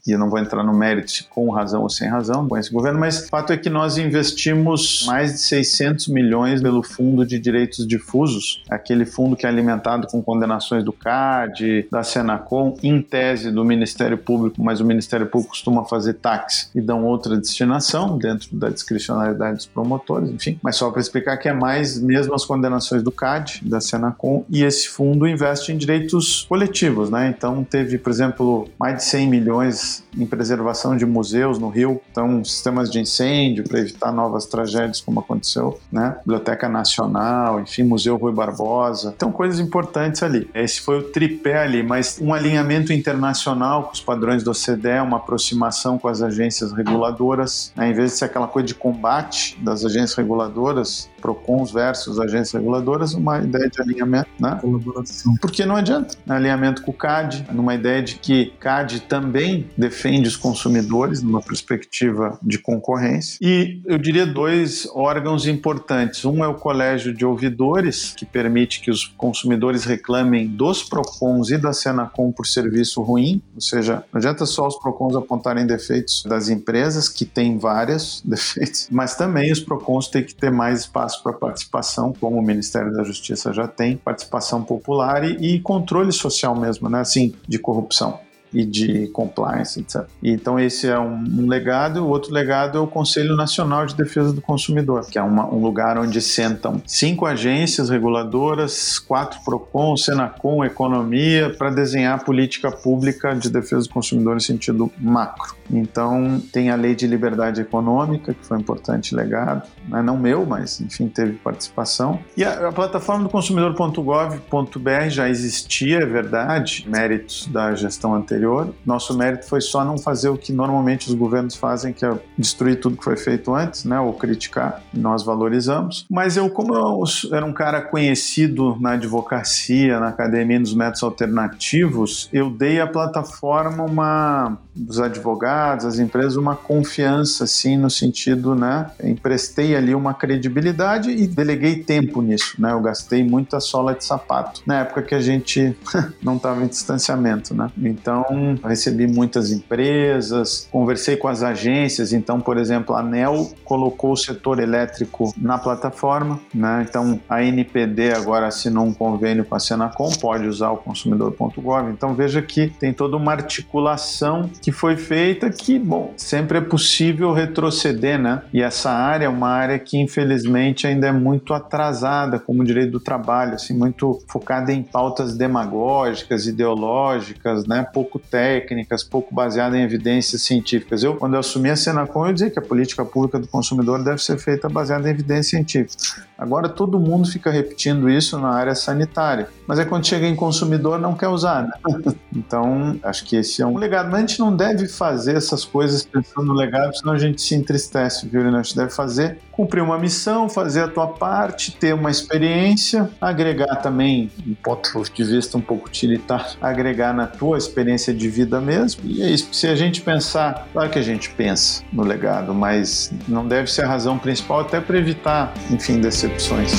e 0.06 0.12
eu 0.12 0.18
não 0.18 0.30
vou 0.30 0.38
entrar 0.38 0.62
no 0.62 0.74
mérito 0.74 1.10
se 1.10 1.24
com 1.24 1.50
razão 1.50 1.82
ou 1.82 1.88
sem 1.88 2.08
razão 2.08 2.48
com 2.48 2.56
esse 2.56 2.72
governo, 2.72 2.98
mas 2.98 3.24
o 3.24 3.28
fato 3.28 3.52
é 3.52 3.56
que 3.56 3.70
nós 3.70 3.98
investimos 3.98 5.04
mais 5.06 5.32
de 5.32 5.40
600 5.40 6.08
milhões 6.08 6.60
pelo 6.60 6.82
Fundo 6.82 7.24
de 7.24 7.38
Direitos 7.38 7.86
Difusos, 7.86 8.62
aquele 8.68 9.04
fundo 9.04 9.36
que 9.36 9.46
é 9.46 9.48
alimentado 9.48 10.06
com 10.06 10.22
condenações 10.22 10.84
do 10.84 10.92
CAD, 10.92 11.86
da 11.90 12.02
Senacom, 12.02 12.76
em 12.82 13.00
tese 13.00 13.50
do 13.50 13.64
Ministério 13.64 14.18
Público, 14.18 14.62
mas 14.62 14.80
o 14.80 14.84
Ministério 14.84 15.26
Público 15.26 15.50
costuma 15.50 15.84
fazer 15.84 16.14
tax 16.14 16.70
e 16.74 16.80
dão 16.80 17.04
outra 17.04 17.36
destinação 17.36 18.18
dentro 18.18 18.48
da 18.56 18.68
discricionalidade 18.68 19.56
dos 19.56 19.66
promotores, 19.66 20.30
enfim. 20.30 20.58
Mas 20.62 20.76
só 20.76 20.90
para 20.90 21.00
explicar 21.00 21.36
que 21.36 21.48
é 21.48 21.52
mais 21.52 22.00
mesmo 22.00 22.34
as 22.34 22.44
condenações 22.44 23.02
do 23.02 23.10
CAD, 23.10 23.60
da 23.64 23.80
Senacom, 23.80 24.44
e 24.48 24.62
esse 24.62 24.88
fundo 24.88 25.26
investe 25.26 25.72
em 25.72 25.76
direitos 25.76 26.46
coletivos, 26.48 27.10
né? 27.10 27.28
Então 27.28 27.64
teve, 27.64 27.98
por 27.98 28.10
exemplo, 28.10 28.68
mais 28.78 28.96
de 28.96 29.04
100 29.04 29.27
milhões 29.28 30.04
em 30.16 30.26
preservação 30.26 30.96
de 30.96 31.06
museus 31.06 31.58
no 31.58 31.68
Rio, 31.68 32.00
então 32.10 32.44
sistemas 32.44 32.90
de 32.90 32.98
incêndio 32.98 33.64
para 33.64 33.80
evitar 33.80 34.12
novas 34.12 34.46
tragédias 34.46 35.00
como 35.00 35.20
aconteceu, 35.20 35.78
né? 35.92 36.16
Biblioteca 36.20 36.68
Nacional, 36.68 37.60
enfim, 37.60 37.82
Museu 37.82 38.16
Rui 38.16 38.32
Barbosa. 38.32 39.12
Então 39.16 39.30
coisas 39.30 39.60
importantes 39.60 40.22
ali. 40.22 40.50
Esse 40.54 40.80
foi 40.80 40.98
o 40.98 41.02
tripé 41.02 41.58
ali, 41.62 41.82
mas 41.82 42.18
um 42.20 42.32
alinhamento 42.34 42.92
internacional 42.92 43.84
com 43.84 43.92
os 43.92 44.00
padrões 44.00 44.42
do 44.42 44.50
OCDE, 44.50 45.00
uma 45.02 45.18
aproximação 45.18 45.98
com 45.98 46.08
as 46.08 46.22
agências 46.22 46.72
reguladoras, 46.72 47.72
né? 47.76 47.90
em 47.90 47.92
vez 47.92 48.12
de 48.12 48.18
ser 48.18 48.24
aquela 48.24 48.46
coisa 48.46 48.66
de 48.66 48.74
combate 48.74 49.58
das 49.60 49.84
agências 49.84 50.14
reguladoras, 50.14 51.08
PROCONs 51.20 51.70
versus 51.70 52.18
agências 52.18 52.52
reguladoras, 52.52 53.14
uma 53.14 53.38
ideia 53.38 53.68
de 53.68 53.80
alinhamento, 53.80 54.28
né? 54.38 54.58
Colaboração. 54.60 55.34
Porque 55.40 55.64
não 55.64 55.76
adianta. 55.76 56.16
Alinhamento 56.28 56.82
com 56.82 56.90
o 56.90 56.94
CAD, 56.94 57.46
numa 57.52 57.74
ideia 57.74 58.02
de 58.02 58.16
que 58.16 58.52
CAD 58.60 59.00
também 59.02 59.68
defende 59.76 60.28
os 60.28 60.36
consumidores 60.36 61.22
numa 61.22 61.40
perspectiva 61.40 62.38
de 62.42 62.58
concorrência. 62.58 63.38
E 63.40 63.80
eu 63.86 63.98
diria 63.98 64.26
dois 64.26 64.88
órgãos 64.94 65.46
importantes. 65.46 66.24
Um 66.24 66.44
é 66.44 66.48
o 66.48 66.54
Colégio 66.54 67.14
de 67.14 67.24
Ouvidores, 67.24 68.14
que 68.16 68.24
permite 68.24 68.80
que 68.80 68.90
os 68.90 69.06
consumidores 69.06 69.84
reclamem 69.84 70.46
dos 70.46 70.82
PROCONs 70.82 71.50
e 71.50 71.58
da 71.58 71.72
Senacom 71.72 72.32
por 72.32 72.46
serviço 72.46 73.02
ruim, 73.02 73.42
ou 73.54 73.60
seja, 73.60 74.04
não 74.12 74.18
adianta 74.18 74.46
só 74.46 74.66
os 74.66 74.76
PROCONs 74.76 75.16
apontarem 75.16 75.66
defeitos 75.66 76.22
das 76.24 76.48
empresas, 76.48 77.08
que 77.08 77.24
têm 77.24 77.58
vários 77.58 78.22
defeitos, 78.24 78.88
mas 78.90 79.14
também 79.16 79.50
os 79.52 79.60
PROCONs 79.60 80.08
têm 80.08 80.22
que 80.22 80.34
ter 80.34 80.50
mais 80.50 80.80
espaço 80.80 81.07
para 81.16 81.32
participação, 81.32 82.12
como 82.18 82.38
o 82.38 82.42
Ministério 82.42 82.92
da 82.92 83.04
Justiça 83.04 83.52
já 83.52 83.66
tem, 83.66 83.96
participação 83.96 84.62
popular 84.62 85.24
e, 85.24 85.54
e 85.54 85.60
controle 85.60 86.12
social 86.12 86.54
mesmo, 86.54 86.88
né? 86.88 87.00
Assim, 87.00 87.34
de 87.46 87.58
corrupção 87.58 88.20
e 88.52 88.64
de 88.64 89.08
compliance, 89.08 89.80
etc. 89.80 90.06
Então 90.22 90.58
esse 90.58 90.88
é 90.88 90.98
um, 90.98 91.46
legado. 91.46 92.04
O 92.04 92.08
outro 92.08 92.32
legado 92.32 92.78
é 92.78 92.80
o 92.80 92.86
Conselho 92.86 93.36
Nacional 93.36 93.86
de 93.86 93.94
Defesa 93.94 94.32
do 94.32 94.40
Consumidor, 94.40 95.06
que 95.06 95.18
é 95.18 95.22
uma, 95.22 95.46
um 95.46 95.60
lugar 95.60 95.98
onde 95.98 96.20
sentam 96.20 96.82
cinco 96.86 97.26
agências 97.26 97.90
reguladoras, 97.90 98.98
quatro 98.98 99.40
Procon, 99.44 99.96
Senacom, 99.96 100.64
Economia, 100.64 101.54
para 101.56 101.70
desenhar 101.70 102.24
política 102.24 102.70
pública 102.70 103.34
de 103.34 103.50
defesa 103.50 103.82
do 103.82 103.90
consumidor 103.90 104.36
em 104.36 104.40
sentido 104.40 104.90
macro. 104.98 105.56
Então 105.70 106.40
tem 106.52 106.70
a 106.70 106.76
Lei 106.76 106.94
de 106.94 107.06
Liberdade 107.06 107.60
Econômica, 107.60 108.32
que 108.34 108.44
foi 108.44 108.56
um 108.56 108.60
importante 108.60 109.14
legado, 109.14 109.68
né? 109.88 110.02
não 110.02 110.16
meu, 110.16 110.46
mas 110.46 110.80
enfim 110.80 111.08
teve 111.08 111.32
participação. 111.34 112.18
E 112.36 112.44
a, 112.44 112.68
a 112.68 112.72
plataforma 112.72 113.24
do 113.24 113.28
consumidor.gov.br 113.28 115.08
já 115.08 115.28
existia, 115.28 115.98
é 115.98 116.06
verdade, 116.06 116.86
méritos 116.88 117.46
da 117.46 117.74
gestão 117.74 118.14
anterior 118.14 118.37
anterior. 118.38 118.72
Nosso 118.86 119.16
mérito 119.16 119.46
foi 119.46 119.60
só 119.60 119.84
não 119.84 119.98
fazer 119.98 120.28
o 120.28 120.36
que 120.36 120.52
normalmente 120.52 121.08
os 121.08 121.14
governos 121.14 121.56
fazem, 121.56 121.92
que 121.92 122.04
é 122.04 122.18
destruir 122.36 122.80
tudo 122.80 122.96
que 122.96 123.04
foi 123.04 123.16
feito 123.16 123.54
antes, 123.54 123.84
né, 123.84 123.98
ou 123.98 124.12
criticar. 124.12 124.82
Nós 124.94 125.24
valorizamos. 125.24 126.06
Mas 126.08 126.36
eu, 126.36 126.48
como 126.48 126.74
eu 126.74 127.04
era 127.32 127.44
um 127.44 127.52
cara 127.52 127.82
conhecido 127.82 128.76
na 128.80 128.92
advocacia, 128.92 129.98
na 129.98 130.08
academia 130.08 130.60
dos 130.60 130.74
métodos 130.74 131.02
alternativos, 131.02 132.28
eu 132.32 132.50
dei 132.50 132.80
à 132.80 132.86
plataforma 132.86 133.84
uma 133.84 134.58
dos 134.78 135.00
advogados, 135.00 135.84
as 135.84 135.98
empresas, 135.98 136.36
uma 136.36 136.56
confiança, 136.56 137.44
assim, 137.44 137.76
no 137.76 137.90
sentido, 137.90 138.54
né, 138.54 138.90
emprestei 139.02 139.76
ali 139.76 139.94
uma 139.94 140.14
credibilidade 140.14 141.10
e 141.10 141.26
deleguei 141.26 141.82
tempo 141.82 142.22
nisso, 142.22 142.54
né, 142.58 142.72
eu 142.72 142.80
gastei 142.80 143.24
muita 143.24 143.60
sola 143.60 143.94
de 143.94 144.04
sapato, 144.04 144.62
na 144.66 144.80
época 144.80 145.02
que 145.02 145.14
a 145.14 145.20
gente 145.20 145.76
não 146.22 146.36
estava 146.36 146.62
em 146.62 146.68
distanciamento, 146.68 147.54
né, 147.54 147.70
então 147.78 148.58
recebi 148.64 149.06
muitas 149.06 149.50
empresas, 149.50 150.68
conversei 150.70 151.16
com 151.16 151.28
as 151.28 151.42
agências. 151.42 152.12
Então, 152.12 152.40
por 152.40 152.56
exemplo, 152.56 152.94
a 152.94 153.00
ANEL 153.00 153.50
colocou 153.64 154.12
o 154.12 154.16
setor 154.16 154.60
elétrico 154.60 155.32
na 155.36 155.58
plataforma, 155.58 156.40
né? 156.54 156.86
Então, 156.88 157.20
a 157.28 157.42
NPD 157.42 158.12
agora 158.12 158.46
assinou 158.46 158.86
um 158.86 158.94
convênio 158.94 159.44
com 159.44 159.54
a 159.54 159.60
Senacom, 159.60 160.10
pode 160.20 160.46
usar 160.46 160.70
o 160.70 160.76
consumidor.gov. 160.76 161.90
Então, 161.90 162.14
veja 162.14 162.40
que 162.40 162.68
tem 162.68 162.92
toda 162.92 163.16
uma 163.16 163.32
articulação 163.32 164.50
que 164.60 164.67
foi 164.72 164.96
feita 164.96 165.50
que, 165.50 165.78
bom, 165.78 166.12
sempre 166.16 166.58
é 166.58 166.60
possível 166.60 167.32
retroceder, 167.32 168.18
né? 168.18 168.42
E 168.52 168.62
essa 168.62 168.90
área 168.90 169.26
é 169.26 169.28
uma 169.28 169.48
área 169.48 169.78
que, 169.78 169.98
infelizmente, 169.98 170.86
ainda 170.86 171.06
é 171.06 171.12
muito 171.12 171.54
atrasada 171.54 172.38
como 172.38 172.64
direito 172.64 172.92
do 172.92 173.00
trabalho, 173.00 173.54
assim, 173.54 173.74
muito 173.74 174.20
focada 174.28 174.72
em 174.72 174.82
pautas 174.82 175.36
demagógicas, 175.36 176.46
ideológicas, 176.46 177.66
né? 177.66 177.86
Pouco 177.92 178.18
técnicas, 178.18 179.02
pouco 179.02 179.34
baseadas 179.34 179.78
em 179.78 179.82
evidências 179.82 180.42
científicas. 180.42 181.02
Eu, 181.02 181.16
quando 181.16 181.34
eu 181.34 181.40
assumi 181.40 181.70
a 181.70 181.76
Senacom, 181.76 182.26
eu 182.26 182.32
dizia 182.32 182.50
que 182.50 182.58
a 182.58 182.62
política 182.62 183.04
pública 183.04 183.38
do 183.38 183.46
consumidor 183.46 184.02
deve 184.02 184.22
ser 184.22 184.38
feita 184.38 184.68
baseada 184.68 185.08
em 185.08 185.12
evidência 185.12 185.50
científica. 185.50 186.26
Agora 186.36 186.68
todo 186.68 187.00
mundo 187.00 187.28
fica 187.28 187.50
repetindo 187.50 188.08
isso 188.08 188.38
na 188.38 188.50
área 188.50 188.74
sanitária, 188.74 189.48
mas 189.66 189.78
é 189.78 189.84
quando 189.84 190.06
chega 190.06 190.26
em 190.26 190.36
consumidor 190.36 190.98
não 190.98 191.14
quer 191.14 191.28
usar, 191.28 191.62
né? 191.62 191.72
Então, 192.34 192.98
acho 193.02 193.24
que 193.24 193.36
esse 193.36 193.60
é 193.60 193.66
um 193.66 193.76
legado. 193.76 194.06
Mas 194.06 194.14
a 194.14 194.20
gente 194.20 194.38
não 194.38 194.54
deve 194.58 194.88
fazer 194.88 195.36
essas 195.36 195.64
coisas 195.64 196.02
pensando 196.02 196.46
no 196.48 196.52
legado, 196.52 196.94
senão 196.96 197.14
a 197.14 197.18
gente 197.18 197.40
se 197.40 197.54
entristece, 197.54 198.28
viu? 198.28 198.46
A 198.46 198.62
gente 198.62 198.76
deve 198.76 198.90
fazer, 198.90 199.38
cumprir 199.52 199.82
uma 199.82 199.98
missão, 199.98 200.48
fazer 200.48 200.82
a 200.82 200.88
tua 200.88 201.06
parte, 201.06 201.72
ter 201.72 201.94
uma 201.94 202.10
experiência, 202.10 203.08
agregar 203.20 203.76
também, 203.76 204.30
um 204.46 204.54
ponto 204.54 205.02
de 205.14 205.24
vista 205.24 205.56
um 205.56 205.60
pouco 205.60 205.86
utilitário, 205.88 206.56
agregar 206.60 207.14
na 207.14 207.26
tua 207.26 207.56
experiência 207.56 207.78
experiência 207.78 208.12
de 208.12 208.28
vida 208.28 208.60
mesmo. 208.60 209.02
E 209.04 209.22
é 209.22 209.30
isso. 209.30 209.48
Se 209.52 209.66
a 209.66 209.76
gente 209.76 210.00
pensar, 210.00 210.68
claro 210.72 210.90
que 210.90 210.98
a 210.98 211.02
gente 211.02 211.30
pensa 211.30 211.82
no 211.92 212.02
legado, 212.02 212.54
mas 212.54 213.12
não 213.26 213.46
deve 213.46 213.70
ser 213.70 213.84
a 213.84 213.88
razão 213.88 214.18
principal, 214.18 214.60
até 214.60 214.80
para 214.80 214.98
evitar, 214.98 215.52
enfim, 215.70 216.00
decepções. 216.00 216.72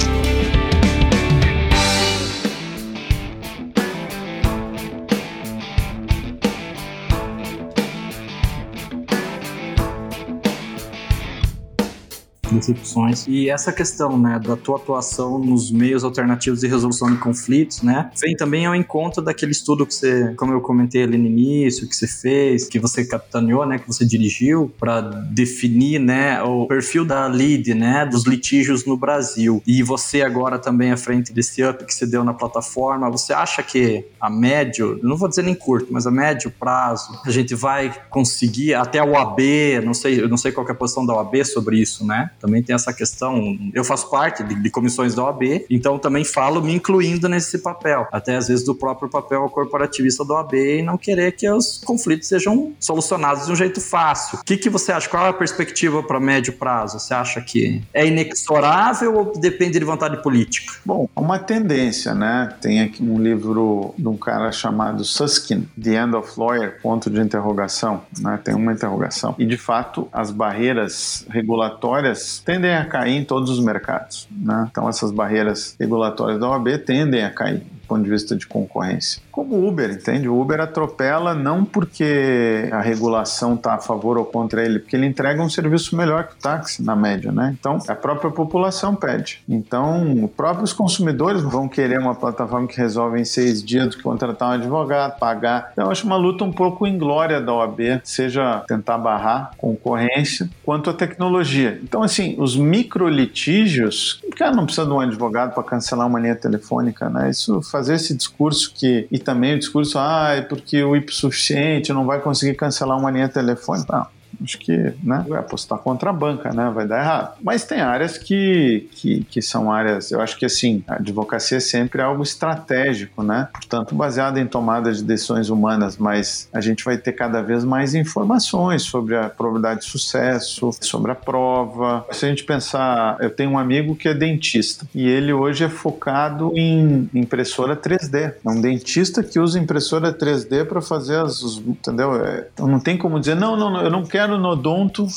Decepções. 12.60 13.26
E 13.28 13.50
essa 13.50 13.72
questão, 13.72 14.18
né, 14.18 14.40
da 14.40 14.56
tua 14.56 14.78
atuação 14.78 15.40
nos 15.40 15.72
meios 15.72 16.04
alternativos 16.04 16.60
de 16.60 16.68
resolução 16.68 17.12
de 17.12 17.18
conflitos, 17.18 17.82
né, 17.82 18.12
vem 18.20 18.36
também 18.36 18.66
ao 18.66 18.76
encontro 18.76 19.22
daquele 19.22 19.52
estudo 19.52 19.86
que 19.86 19.94
você, 19.94 20.34
como 20.36 20.54
eu 20.54 20.62
comentei 20.62 21.04
ali 21.04 21.18
no 21.18 21.26
início, 21.26 21.88
que 21.88 21.96
você 21.96 22.08
fez, 22.08 22.68
que 22.68 22.80
você 22.80 23.06
capitaneou, 23.06 23.66
né, 23.66 23.80
que 23.80 23.88
você 23.88 24.06
dirigiu 24.06 24.72
para 24.80 25.02
definir, 25.02 26.00
né, 26.00 26.42
o 26.44 26.68
perfil 26.68 27.06
da 27.06 27.28
lead, 27.28 27.74
né, 27.74 28.06
dos 28.06 28.26
litígios 28.26 28.86
no 28.86 28.98
Brasil. 28.98 29.62
E 29.66 29.82
você 29.82 30.22
agora 30.22 30.60
também 30.60 30.92
à 30.92 30.98
frente 30.98 31.34
desse 31.34 31.64
up 31.64 31.84
que 31.86 31.94
você 31.94 32.06
deu 32.06 32.24
na 32.24 32.34
plataforma, 32.34 33.10
você 33.10 33.34
acha 33.34 33.64
que 33.64 34.06
a 34.20 34.30
médio, 34.30 35.00
não 35.02 35.16
vou 35.16 35.30
dizer 35.30 35.44
nem 35.44 35.56
curto, 35.56 35.88
mas 35.92 36.06
a 36.06 36.12
médio 36.12 36.52
prazo, 36.60 37.20
a 37.26 37.32
gente 37.32 37.56
vai 37.56 37.94
conseguir 38.10 38.74
até 38.74 39.00
a 39.00 39.06
OAB, 39.06 39.40
não 39.84 39.94
sei, 39.94 40.22
eu 40.22 40.28
não 40.28 40.38
sei 40.38 40.52
qual 40.52 40.68
é 40.68 40.72
a 40.72 40.76
posição 40.76 41.06
da 41.06 41.14
OAB 41.14 41.44
sobre 41.46 41.80
isso, 41.80 42.06
né? 42.06 42.30
também 42.49 42.49
tem 42.64 42.76
essa 42.76 42.94
questão. 42.94 43.58
Eu 43.74 43.84
faço 43.84 44.10
parte 44.10 44.44
de, 44.44 44.56
de 44.56 44.70
comissões 44.70 45.16
da 45.16 45.24
OAB, 45.24 45.66
então 45.70 45.98
também 45.98 46.24
falo 46.24 46.62
me 46.62 46.74
incluindo 46.74 47.28
nesse 47.30 47.60
papel, 47.60 48.08
até 48.12 48.36
às 48.36 48.48
vezes 48.48 48.66
do 48.66 48.76
próprio 48.76 49.10
papel 49.10 49.48
corporativista 49.50 50.26
da 50.26 50.36
OAB 50.36 50.54
e 50.54 50.82
não 50.82 50.98
querer 50.98 51.32
que 51.34 51.50
os 51.50 51.80
conflitos 51.84 52.28
sejam 52.28 52.74
solucionados 52.80 53.46
de 53.46 53.52
um 53.52 53.56
jeito 53.56 53.82
fácil. 53.82 54.40
O 54.40 54.44
que, 54.44 54.58
que 54.58 54.70
você 54.70 54.92
acha? 54.92 55.10
Qual 55.10 55.26
é 55.26 55.30
a 55.30 55.34
perspectiva 55.34 56.02
para 56.04 56.20
médio 56.20 56.54
prazo? 56.54 57.00
Você 57.00 57.14
acha 57.14 57.42
que 57.42 57.82
é 57.94 58.06
inexorável 58.06 59.16
ou 59.16 59.40
depende 59.40 59.80
de 59.80 59.86
vontade 59.86 60.22
política? 60.22 60.74
Bom, 60.86 61.08
uma 61.16 61.40
tendência, 61.40 62.14
né? 62.14 62.54
Tem 62.62 62.82
aqui 62.82 63.04
um 63.04 63.22
livro 63.22 63.94
de 63.98 64.08
um 64.08 64.18
cara 64.18 64.52
chamado 64.52 65.04
Susskind, 65.04 65.64
The 65.82 66.04
End 66.04 66.16
of 66.16 66.40
Lawyer, 66.40 66.80
ponto 66.82 67.10
de 67.10 67.20
interrogação, 67.20 68.02
né? 68.20 68.40
Tem 68.44 68.54
uma 68.54 68.74
interrogação. 68.74 69.36
E 69.38 69.46
de 69.46 69.58
fato, 69.58 70.08
as 70.12 70.32
barreiras 70.32 71.26
regulatórias 71.30 72.39
tendem 72.40 72.76
a 72.76 72.86
cair 72.86 73.16
em 73.16 73.24
todos 73.24 73.50
os 73.50 73.60
mercados, 73.60 74.28
né? 74.32 74.68
Então 74.70 74.88
essas 74.88 75.12
barreiras 75.12 75.76
regulatórias 75.80 76.40
da 76.40 76.50
OAB 76.50 76.78
tendem 76.86 77.24
a 77.24 77.30
cair 77.30 77.64
ponto 77.90 78.04
de 78.04 78.10
vista 78.10 78.36
de 78.36 78.46
concorrência. 78.46 79.22
Como 79.32 79.56
o 79.56 79.68
Uber, 79.68 79.90
entende? 79.90 80.30
O 80.30 80.40
Uber 80.40 80.62
atropela 80.62 81.34
não 81.34 81.66
porque 81.66 82.70
a 82.72 82.82
regulação 82.82 83.56
está 83.56 83.74
a 83.74 83.80
favor 83.80 84.18
ou 84.18 84.26
contra 84.26 84.64
ele, 84.64 84.80
porque 84.80 84.96
ele 84.96 85.08
entrega 85.08 85.42
um 85.42 85.50
serviço 85.50 85.96
melhor 85.96 86.26
que 86.28 86.34
o 86.34 86.38
táxi, 86.38 86.84
na 86.84 86.96
média, 86.96 87.32
né? 87.32 87.56
Então, 87.60 87.80
a 87.88 87.96
própria 87.96 88.30
população 88.30 88.96
pede. 88.96 89.42
Então, 89.50 90.26
os 90.26 90.32
próprios 90.32 90.72
consumidores 90.72 91.42
vão 91.42 91.68
querer 91.68 92.00
uma 92.00 92.14
plataforma 92.14 92.68
que 92.68 92.78
resolve 92.78 93.20
em 93.20 93.26
seis 93.26 93.64
dias 93.64 93.88
do 93.88 93.98
que 93.98 94.04
contratar 94.04 94.50
um 94.50 94.54
advogado, 94.54 95.18
pagar. 95.18 95.70
Então, 95.72 95.86
eu 95.86 95.92
acho 95.92 96.06
uma 96.06 96.18
luta 96.18 96.44
um 96.44 96.52
pouco 96.52 96.86
inglória 96.86 97.42
da 97.42 97.54
OAB, 97.54 98.02
seja 98.04 98.64
tentar 98.68 98.98
barrar 98.98 99.52
concorrência, 99.58 100.50
quanto 100.64 100.90
a 100.90 100.94
tecnologia. 100.94 101.80
Então, 101.82 102.04
assim, 102.04 102.36
os 102.38 102.56
microlitígios, 102.56 104.22
o 104.28 104.36
cara 104.36 104.52
não 104.52 104.66
precisa 104.66 104.86
de 104.86 104.94
um 104.94 105.00
advogado 105.00 105.54
para 105.54 105.64
cancelar 105.64 106.06
uma 106.08 106.20
linha 106.20 106.36
telefônica, 106.36 107.10
né? 107.10 107.30
Isso 107.30 107.62
faz 107.62 107.79
fazer 107.80 107.96
esse 107.96 108.14
discurso 108.14 108.74
que 108.76 109.08
e 109.10 109.18
também 109.18 109.56
o 109.56 109.60
discurso 109.60 109.98
ah 109.98 110.34
é 110.36 110.42
porque 110.42 110.84
o 110.84 110.96
hipossuficiente 110.96 111.94
não 111.94 112.06
vai 112.06 112.20
conseguir 112.20 112.56
cancelar 112.56 112.98
uma 112.98 113.10
linha 113.10 113.30
telefônica. 113.30 113.94
Não 113.94 114.19
acho 114.44 114.58
que 114.60 114.94
né, 115.04 115.26
vai 115.28 115.40
apostar 115.40 115.80
contra 115.80 116.10
a 116.10 116.14
banca, 116.14 116.52
né, 116.52 116.72
vai 116.74 116.88
dar 116.88 117.02
errado. 117.02 117.38
Mas 117.42 117.64
tem 117.64 117.82
áreas 117.82 118.18
que, 118.18 118.90
que, 118.94 119.24
que 119.26 119.42
são 119.42 119.72
áreas, 119.72 120.12
eu 120.12 120.22
acho 120.22 120.38
que 120.38 120.46
assim, 120.46 120.84
a 120.88 120.96
advocacia 120.96 121.58
é 121.58 121.62
sempre 121.62 122.02
algo 122.02 122.24
estratégico, 122.24 123.24
né, 123.24 123.48
portanto 123.52 123.96
baseado 123.96 124.38
em 124.38 124.48
tomada 124.48 124.92
de 124.92 125.04
decisões 125.04 125.50
humanas, 125.50 125.98
mas 125.98 126.48
a 126.54 126.62
gente 126.62 126.84
vai 126.84 126.98
ter 126.98 127.14
cada 127.14 127.42
vez 127.42 127.64
mais 127.64 127.96
informações 127.96 128.84
sobre 128.84 129.16
a 129.16 129.30
probabilidade 129.30 129.82
de 129.82 129.86
sucesso, 129.86 130.72
sobre 130.82 131.12
a 131.12 131.16
prova. 131.16 132.06
Se 132.12 132.26
a 132.26 132.30
gente 132.30 132.44
pensar, 132.44 133.18
eu 133.20 133.30
tenho 133.30 133.52
um 133.52 133.60
amigo 133.60 133.96
que 133.96 134.08
é 134.08 134.14
dentista 134.14 134.86
e 134.94 135.08
ele 135.08 135.34
hoje 135.34 135.64
é 135.64 135.70
focado 135.70 136.52
em 136.56 137.10
impressora 137.14 137.76
3D. 137.76 138.34
É 138.46 138.50
um 138.50 138.60
dentista 138.60 139.24
que 139.24 139.40
usa 139.40 139.60
impressora 139.60 140.14
3D 140.14 140.66
para 140.66 140.82
fazer 140.82 141.18
as, 141.18 141.42
entendeu? 141.66 142.16
É, 142.24 142.48
então 142.54 142.68
não 142.68 142.80
tem 142.80 142.98
como 142.98 143.20
dizer, 143.20 143.36
não, 143.36 143.56
não, 143.56 143.70
não 143.70 143.82
eu 143.82 143.90
não 143.90 144.04
quero 144.04 144.29
quero 144.30 144.38
no 144.38 144.50
odonto, 144.50 145.08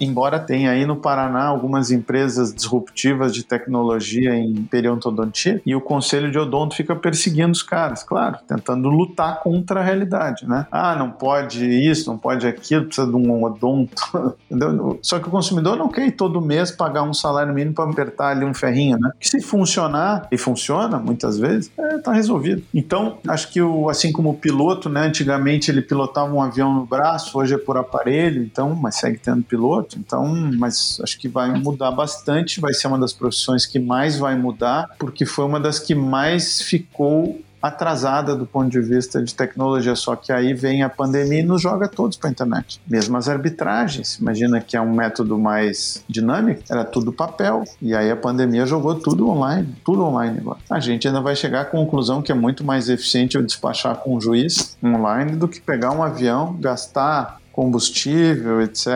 embora 0.00 0.38
tenha 0.38 0.70
aí 0.70 0.84
no 0.84 0.96
Paraná 0.96 1.46
algumas 1.46 1.90
empresas 1.90 2.52
disruptivas 2.52 3.32
de 3.32 3.42
tecnologia 3.42 4.34
em 4.34 4.54
periodontodontia, 4.64 5.62
e 5.64 5.74
o 5.74 5.80
conselho 5.80 6.30
de 6.30 6.38
odonto 6.38 6.76
fica 6.76 6.94
perseguindo 6.94 7.52
os 7.52 7.62
caras, 7.62 8.02
claro, 8.02 8.38
tentando 8.46 8.88
lutar 8.88 9.40
contra 9.40 9.80
a 9.80 9.82
realidade, 9.82 10.46
né? 10.46 10.66
Ah, 10.70 10.94
não 10.94 11.10
pode 11.10 11.64
isso, 11.64 12.10
não 12.10 12.18
pode 12.18 12.46
aquilo, 12.46 12.86
precisa 12.86 13.06
de 13.06 13.16
um 13.16 13.42
odonto? 13.42 14.02
Só 15.00 15.18
que 15.18 15.28
o 15.28 15.30
consumidor 15.30 15.76
não 15.76 15.88
quer 15.88 16.06
ir 16.06 16.12
todo 16.12 16.40
mês 16.40 16.70
pagar 16.70 17.02
um 17.02 17.14
salário 17.14 17.54
mínimo 17.54 17.74
para 17.74 17.90
apertar 17.90 18.28
ali 18.28 18.44
um 18.44 18.52
ferrinho, 18.52 18.98
né? 18.98 19.10
Que 19.18 19.28
se 19.28 19.40
funcionar, 19.40 20.28
e 20.30 20.36
funciona 20.36 20.98
muitas 20.98 21.38
vezes, 21.38 21.70
é, 21.78 21.98
tá 21.98 22.12
resolvido. 22.12 22.62
Então, 22.74 23.18
acho 23.26 23.50
que 23.50 23.62
o, 23.62 23.88
assim 23.88 24.12
como 24.12 24.30
o 24.30 24.34
piloto, 24.34 24.88
né? 24.88 25.06
Antigamente 25.06 25.70
ele 25.70 25.80
pilotava 25.80 26.32
um 26.32 26.42
avião 26.42 26.74
no 26.74 26.84
braço, 26.84 27.38
hoje 27.38 27.54
é 27.54 27.58
por 27.58 27.76
aparelho 27.76 28.17
aparelho, 28.18 28.42
então, 28.42 28.74
mas 28.74 28.96
segue 28.96 29.18
tendo 29.18 29.42
piloto, 29.42 29.98
então, 29.98 30.26
mas 30.58 30.98
acho 31.02 31.18
que 31.18 31.28
vai 31.28 31.50
mudar 31.58 31.92
bastante, 31.92 32.60
vai 32.60 32.74
ser 32.74 32.88
uma 32.88 32.98
das 32.98 33.12
profissões 33.12 33.64
que 33.64 33.78
mais 33.78 34.18
vai 34.18 34.36
mudar, 34.36 34.90
porque 34.98 35.24
foi 35.24 35.44
uma 35.44 35.60
das 35.60 35.78
que 35.78 35.94
mais 35.94 36.60
ficou 36.60 37.40
atrasada 37.60 38.36
do 38.36 38.46
ponto 38.46 38.70
de 38.70 38.80
vista 38.80 39.22
de 39.22 39.34
tecnologia, 39.34 39.94
só 39.96 40.14
que 40.14 40.32
aí 40.32 40.54
vem 40.54 40.82
a 40.82 40.88
pandemia 40.88 41.40
e 41.40 41.42
nos 41.42 41.60
joga 41.60 41.88
todos 41.88 42.16
para 42.16 42.28
a 42.28 42.30
internet. 42.30 42.80
Mesmo 42.86 43.16
as 43.16 43.28
arbitragens, 43.28 44.16
imagina 44.16 44.60
que 44.60 44.76
é 44.76 44.80
um 44.80 44.92
método 44.92 45.38
mais 45.38 46.04
dinâmico, 46.08 46.62
era 46.70 46.84
tudo 46.84 47.12
papel, 47.12 47.64
e 47.82 47.94
aí 47.94 48.10
a 48.10 48.16
pandemia 48.16 48.64
jogou 48.64 48.94
tudo 48.94 49.28
online, 49.28 49.74
tudo 49.84 50.04
online 50.04 50.38
agora. 50.38 50.58
A 50.70 50.80
gente 50.80 51.08
ainda 51.08 51.20
vai 51.20 51.34
chegar 51.34 51.62
à 51.62 51.64
conclusão 51.64 52.22
que 52.22 52.30
é 52.30 52.34
muito 52.34 52.64
mais 52.64 52.88
eficiente 52.88 53.36
eu 53.36 53.42
despachar 53.42 53.96
com 53.96 54.16
um 54.16 54.20
juiz 54.20 54.76
online 54.82 55.32
do 55.32 55.48
que 55.48 55.60
pegar 55.60 55.90
um 55.90 56.02
avião, 56.02 56.56
gastar 56.60 57.37
combustível, 57.58 58.62
etc., 58.62 58.86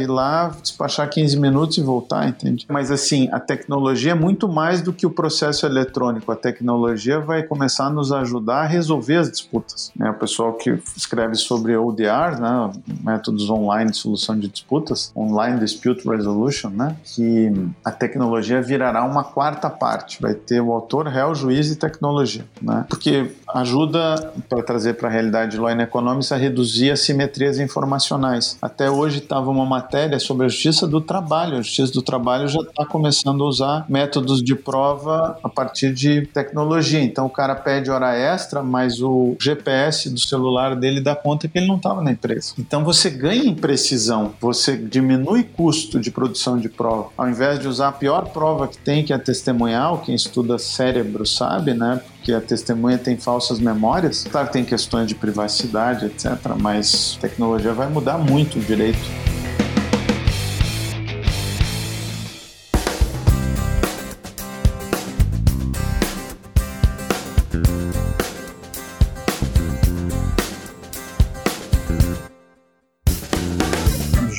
ir 0.00 0.06
lá, 0.06 0.48
despachar 0.48 1.06
15 1.10 1.38
minutos 1.38 1.76
e 1.76 1.82
voltar, 1.82 2.26
entende? 2.26 2.64
Mas 2.66 2.90
assim, 2.90 3.28
a 3.30 3.38
tecnologia 3.38 4.12
é 4.12 4.14
muito 4.14 4.48
mais 4.48 4.80
do 4.80 4.90
que 4.90 5.04
o 5.04 5.10
processo 5.10 5.66
eletrônico. 5.66 6.32
A 6.32 6.34
tecnologia 6.34 7.20
vai 7.20 7.42
começar 7.42 7.88
a 7.88 7.90
nos 7.90 8.10
ajudar 8.10 8.62
a 8.62 8.66
resolver 8.66 9.16
as 9.16 9.30
disputas. 9.30 9.92
Né? 9.94 10.08
O 10.08 10.14
pessoal 10.14 10.54
que 10.54 10.78
escreve 10.96 11.34
sobre 11.34 11.76
ODR, 11.76 12.40
né? 12.40 12.72
métodos 13.02 13.50
online 13.50 13.90
de 13.90 13.98
solução 13.98 14.38
de 14.38 14.48
disputas, 14.48 15.12
Online 15.14 15.60
Dispute 15.60 16.08
Resolution, 16.08 16.70
né? 16.70 16.96
que 17.04 17.52
a 17.84 17.90
tecnologia 17.90 18.62
virará 18.62 19.04
uma 19.04 19.24
quarta 19.24 19.68
parte. 19.68 20.22
Vai 20.22 20.32
ter 20.32 20.58
o 20.58 20.72
autor, 20.72 21.06
réu, 21.06 21.34
juiz 21.34 21.70
e 21.70 21.76
tecnologia. 21.76 22.46
Né? 22.62 22.86
Porque 22.88 23.30
ajuda, 23.54 24.32
para 24.48 24.62
trazer 24.62 24.94
para 24.94 25.08
a 25.08 25.12
realidade 25.12 25.56
Law 25.56 25.70
Economics, 25.70 26.32
a 26.32 26.36
reduzir 26.36 26.90
assimetrias 26.90 27.58
informacionais. 27.58 28.58
Até 28.60 28.90
hoje 28.90 29.18
estava 29.18 29.50
uma 29.50 29.64
matéria 29.64 30.18
sobre 30.18 30.46
a 30.46 30.48
justiça 30.48 30.86
do 30.86 31.00
trabalho. 31.00 31.58
A 31.58 31.62
justiça 31.62 31.92
do 31.92 32.02
trabalho 32.02 32.48
já 32.48 32.60
está 32.60 32.84
começando 32.84 33.44
a 33.44 33.46
usar 33.46 33.86
métodos 33.88 34.42
de 34.42 34.54
prova 34.54 35.38
a 35.42 35.48
partir 35.48 35.94
de 35.94 36.26
tecnologia. 36.26 37.00
Então 37.00 37.26
o 37.26 37.30
cara 37.30 37.54
pede 37.54 37.90
hora 37.90 38.14
extra, 38.14 38.62
mas 38.62 39.00
o 39.00 39.36
GPS 39.40 40.10
do 40.10 40.20
celular 40.20 40.74
dele 40.74 41.00
dá 41.00 41.14
conta 41.14 41.46
que 41.46 41.56
ele 41.56 41.68
não 41.68 41.76
estava 41.76 42.02
na 42.02 42.10
empresa. 42.10 42.54
Então 42.58 42.84
você 42.84 43.08
ganha 43.08 43.44
em 43.44 43.54
precisão, 43.54 44.34
você 44.40 44.76
diminui 44.76 45.44
custo 45.44 46.00
de 46.00 46.10
produção 46.10 46.58
de 46.58 46.68
prova. 46.68 47.10
Ao 47.16 47.28
invés 47.28 47.58
de 47.60 47.68
usar 47.68 47.88
a 47.88 47.92
pior 47.92 48.30
prova 48.30 48.66
que 48.66 48.78
tem, 48.78 49.04
que 49.04 49.12
é 49.12 49.18
testemunhal, 49.18 49.98
quem 49.98 50.14
estuda 50.14 50.58
cérebro 50.58 51.24
sabe, 51.24 51.72
né? 51.74 52.00
Que 52.24 52.32
a 52.32 52.40
testemunha 52.40 52.96
tem 52.96 53.18
falsas 53.18 53.60
memórias. 53.60 54.24
Claro, 54.24 54.48
tem 54.50 54.64
questões 54.64 55.06
de 55.06 55.14
privacidade, 55.14 56.06
etc., 56.06 56.56
mas 56.58 57.16
a 57.18 57.20
tecnologia 57.20 57.74
vai 57.74 57.88
mudar 57.88 58.16
muito 58.16 58.58
o 58.58 58.62
direito. 58.62 59.23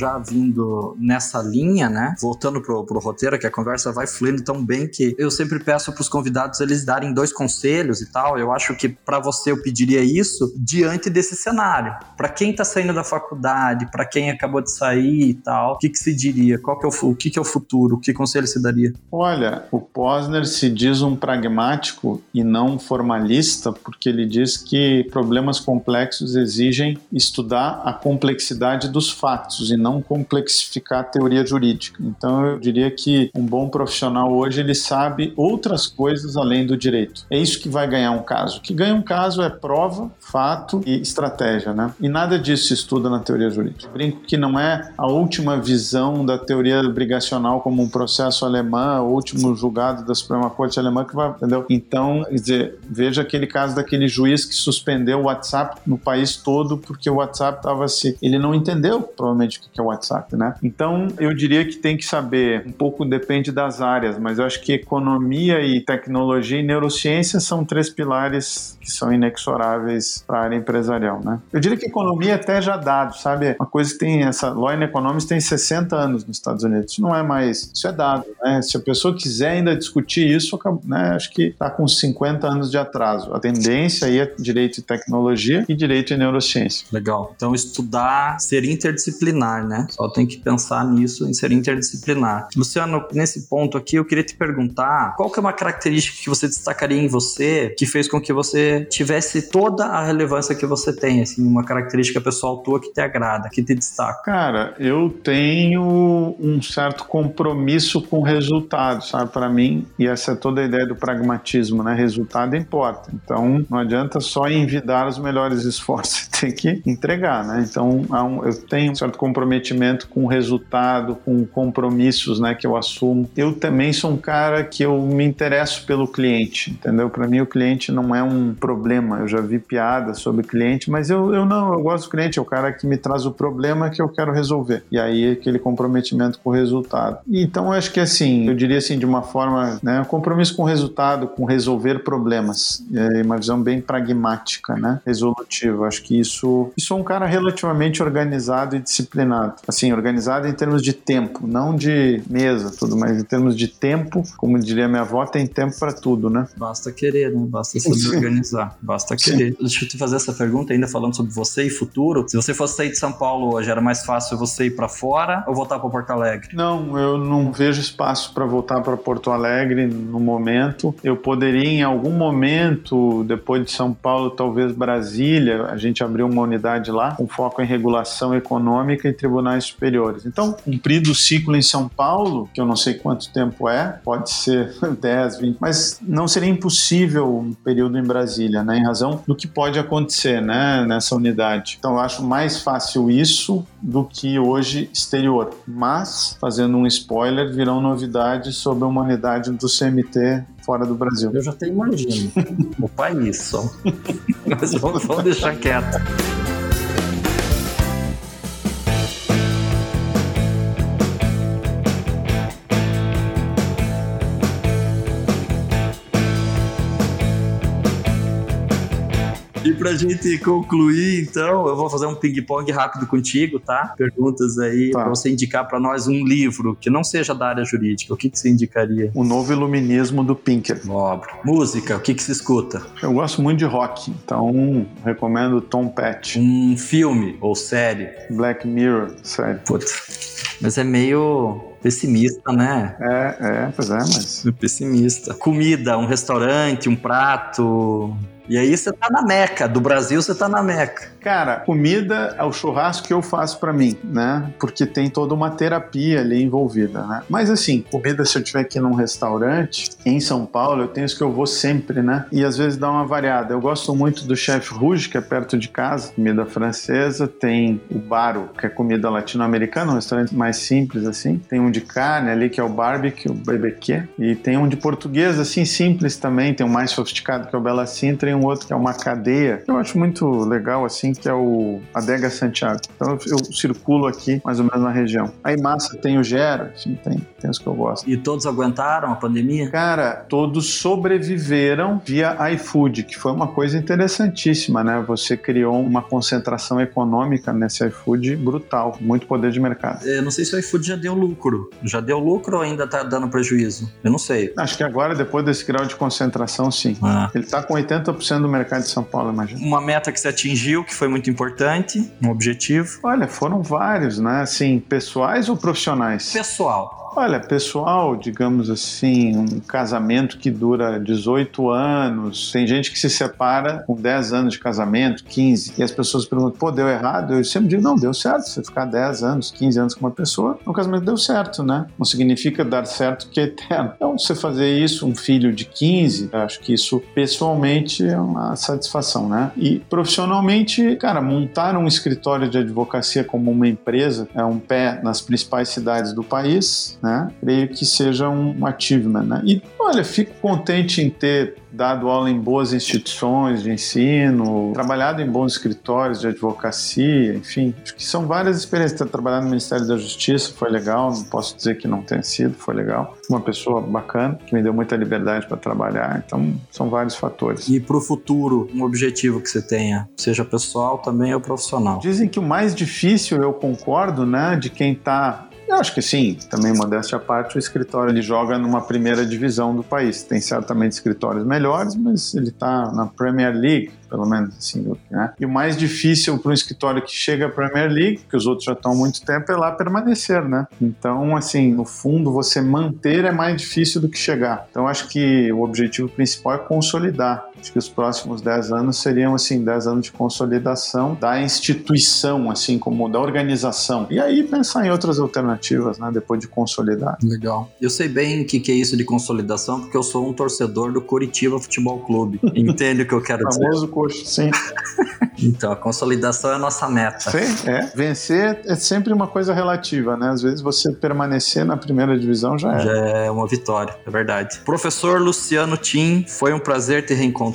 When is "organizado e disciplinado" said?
148.01-149.44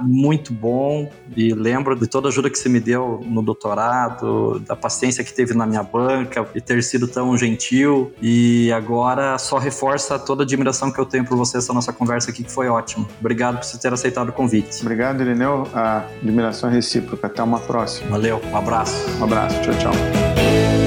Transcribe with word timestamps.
muito 0.00 0.52
bom. 0.52 1.10
E 1.36 1.52
lembro 1.54 1.94
de 1.96 2.06
toda 2.06 2.28
a 2.28 2.30
ajuda 2.30 2.50
que 2.50 2.58
você 2.58 2.68
me 2.68 2.80
deu 2.80 3.20
no 3.24 3.42
doutorado, 3.42 4.60
da 4.60 4.76
paciência 4.76 5.24
que 5.24 5.32
teve 5.32 5.54
na 5.54 5.66
minha 5.66 5.82
banca, 5.82 6.46
de 6.54 6.60
ter 6.60 6.82
sido 6.82 7.08
tão 7.08 7.36
gentil. 7.36 8.12
E 8.20 8.72
agora 8.72 9.38
só 9.38 9.58
reforça 9.58 10.18
toda 10.18 10.42
a 10.42 10.44
admiração 10.44 10.90
que 10.92 10.98
eu 10.98 11.06
tenho 11.06 11.24
por 11.24 11.36
você, 11.36 11.58
essa 11.58 11.72
nossa 11.72 11.92
conversa 11.92 12.30
aqui, 12.30 12.42
que 12.42 12.52
foi 12.52 12.68
ótima. 12.68 13.06
Obrigado 13.20 13.58
por 13.58 13.64
você 13.64 13.78
ter 13.78 13.92
aceitado 13.92 14.28
o 14.28 14.32
convite. 14.32 14.80
Obrigado, 14.80 15.20
Irineu. 15.22 15.66
A 15.74 16.04
admiração 16.22 16.70
é 16.70 16.72
recíproca. 16.72 17.26
Até 17.26 17.42
uma 17.42 17.60
próxima. 17.60 18.10
Valeu, 18.10 18.40
um 18.52 18.56
abraço. 18.56 18.94
Um 19.18 19.24
abraço. 19.24 19.60
Tchau, 19.62 19.74
tchau. 19.78 20.81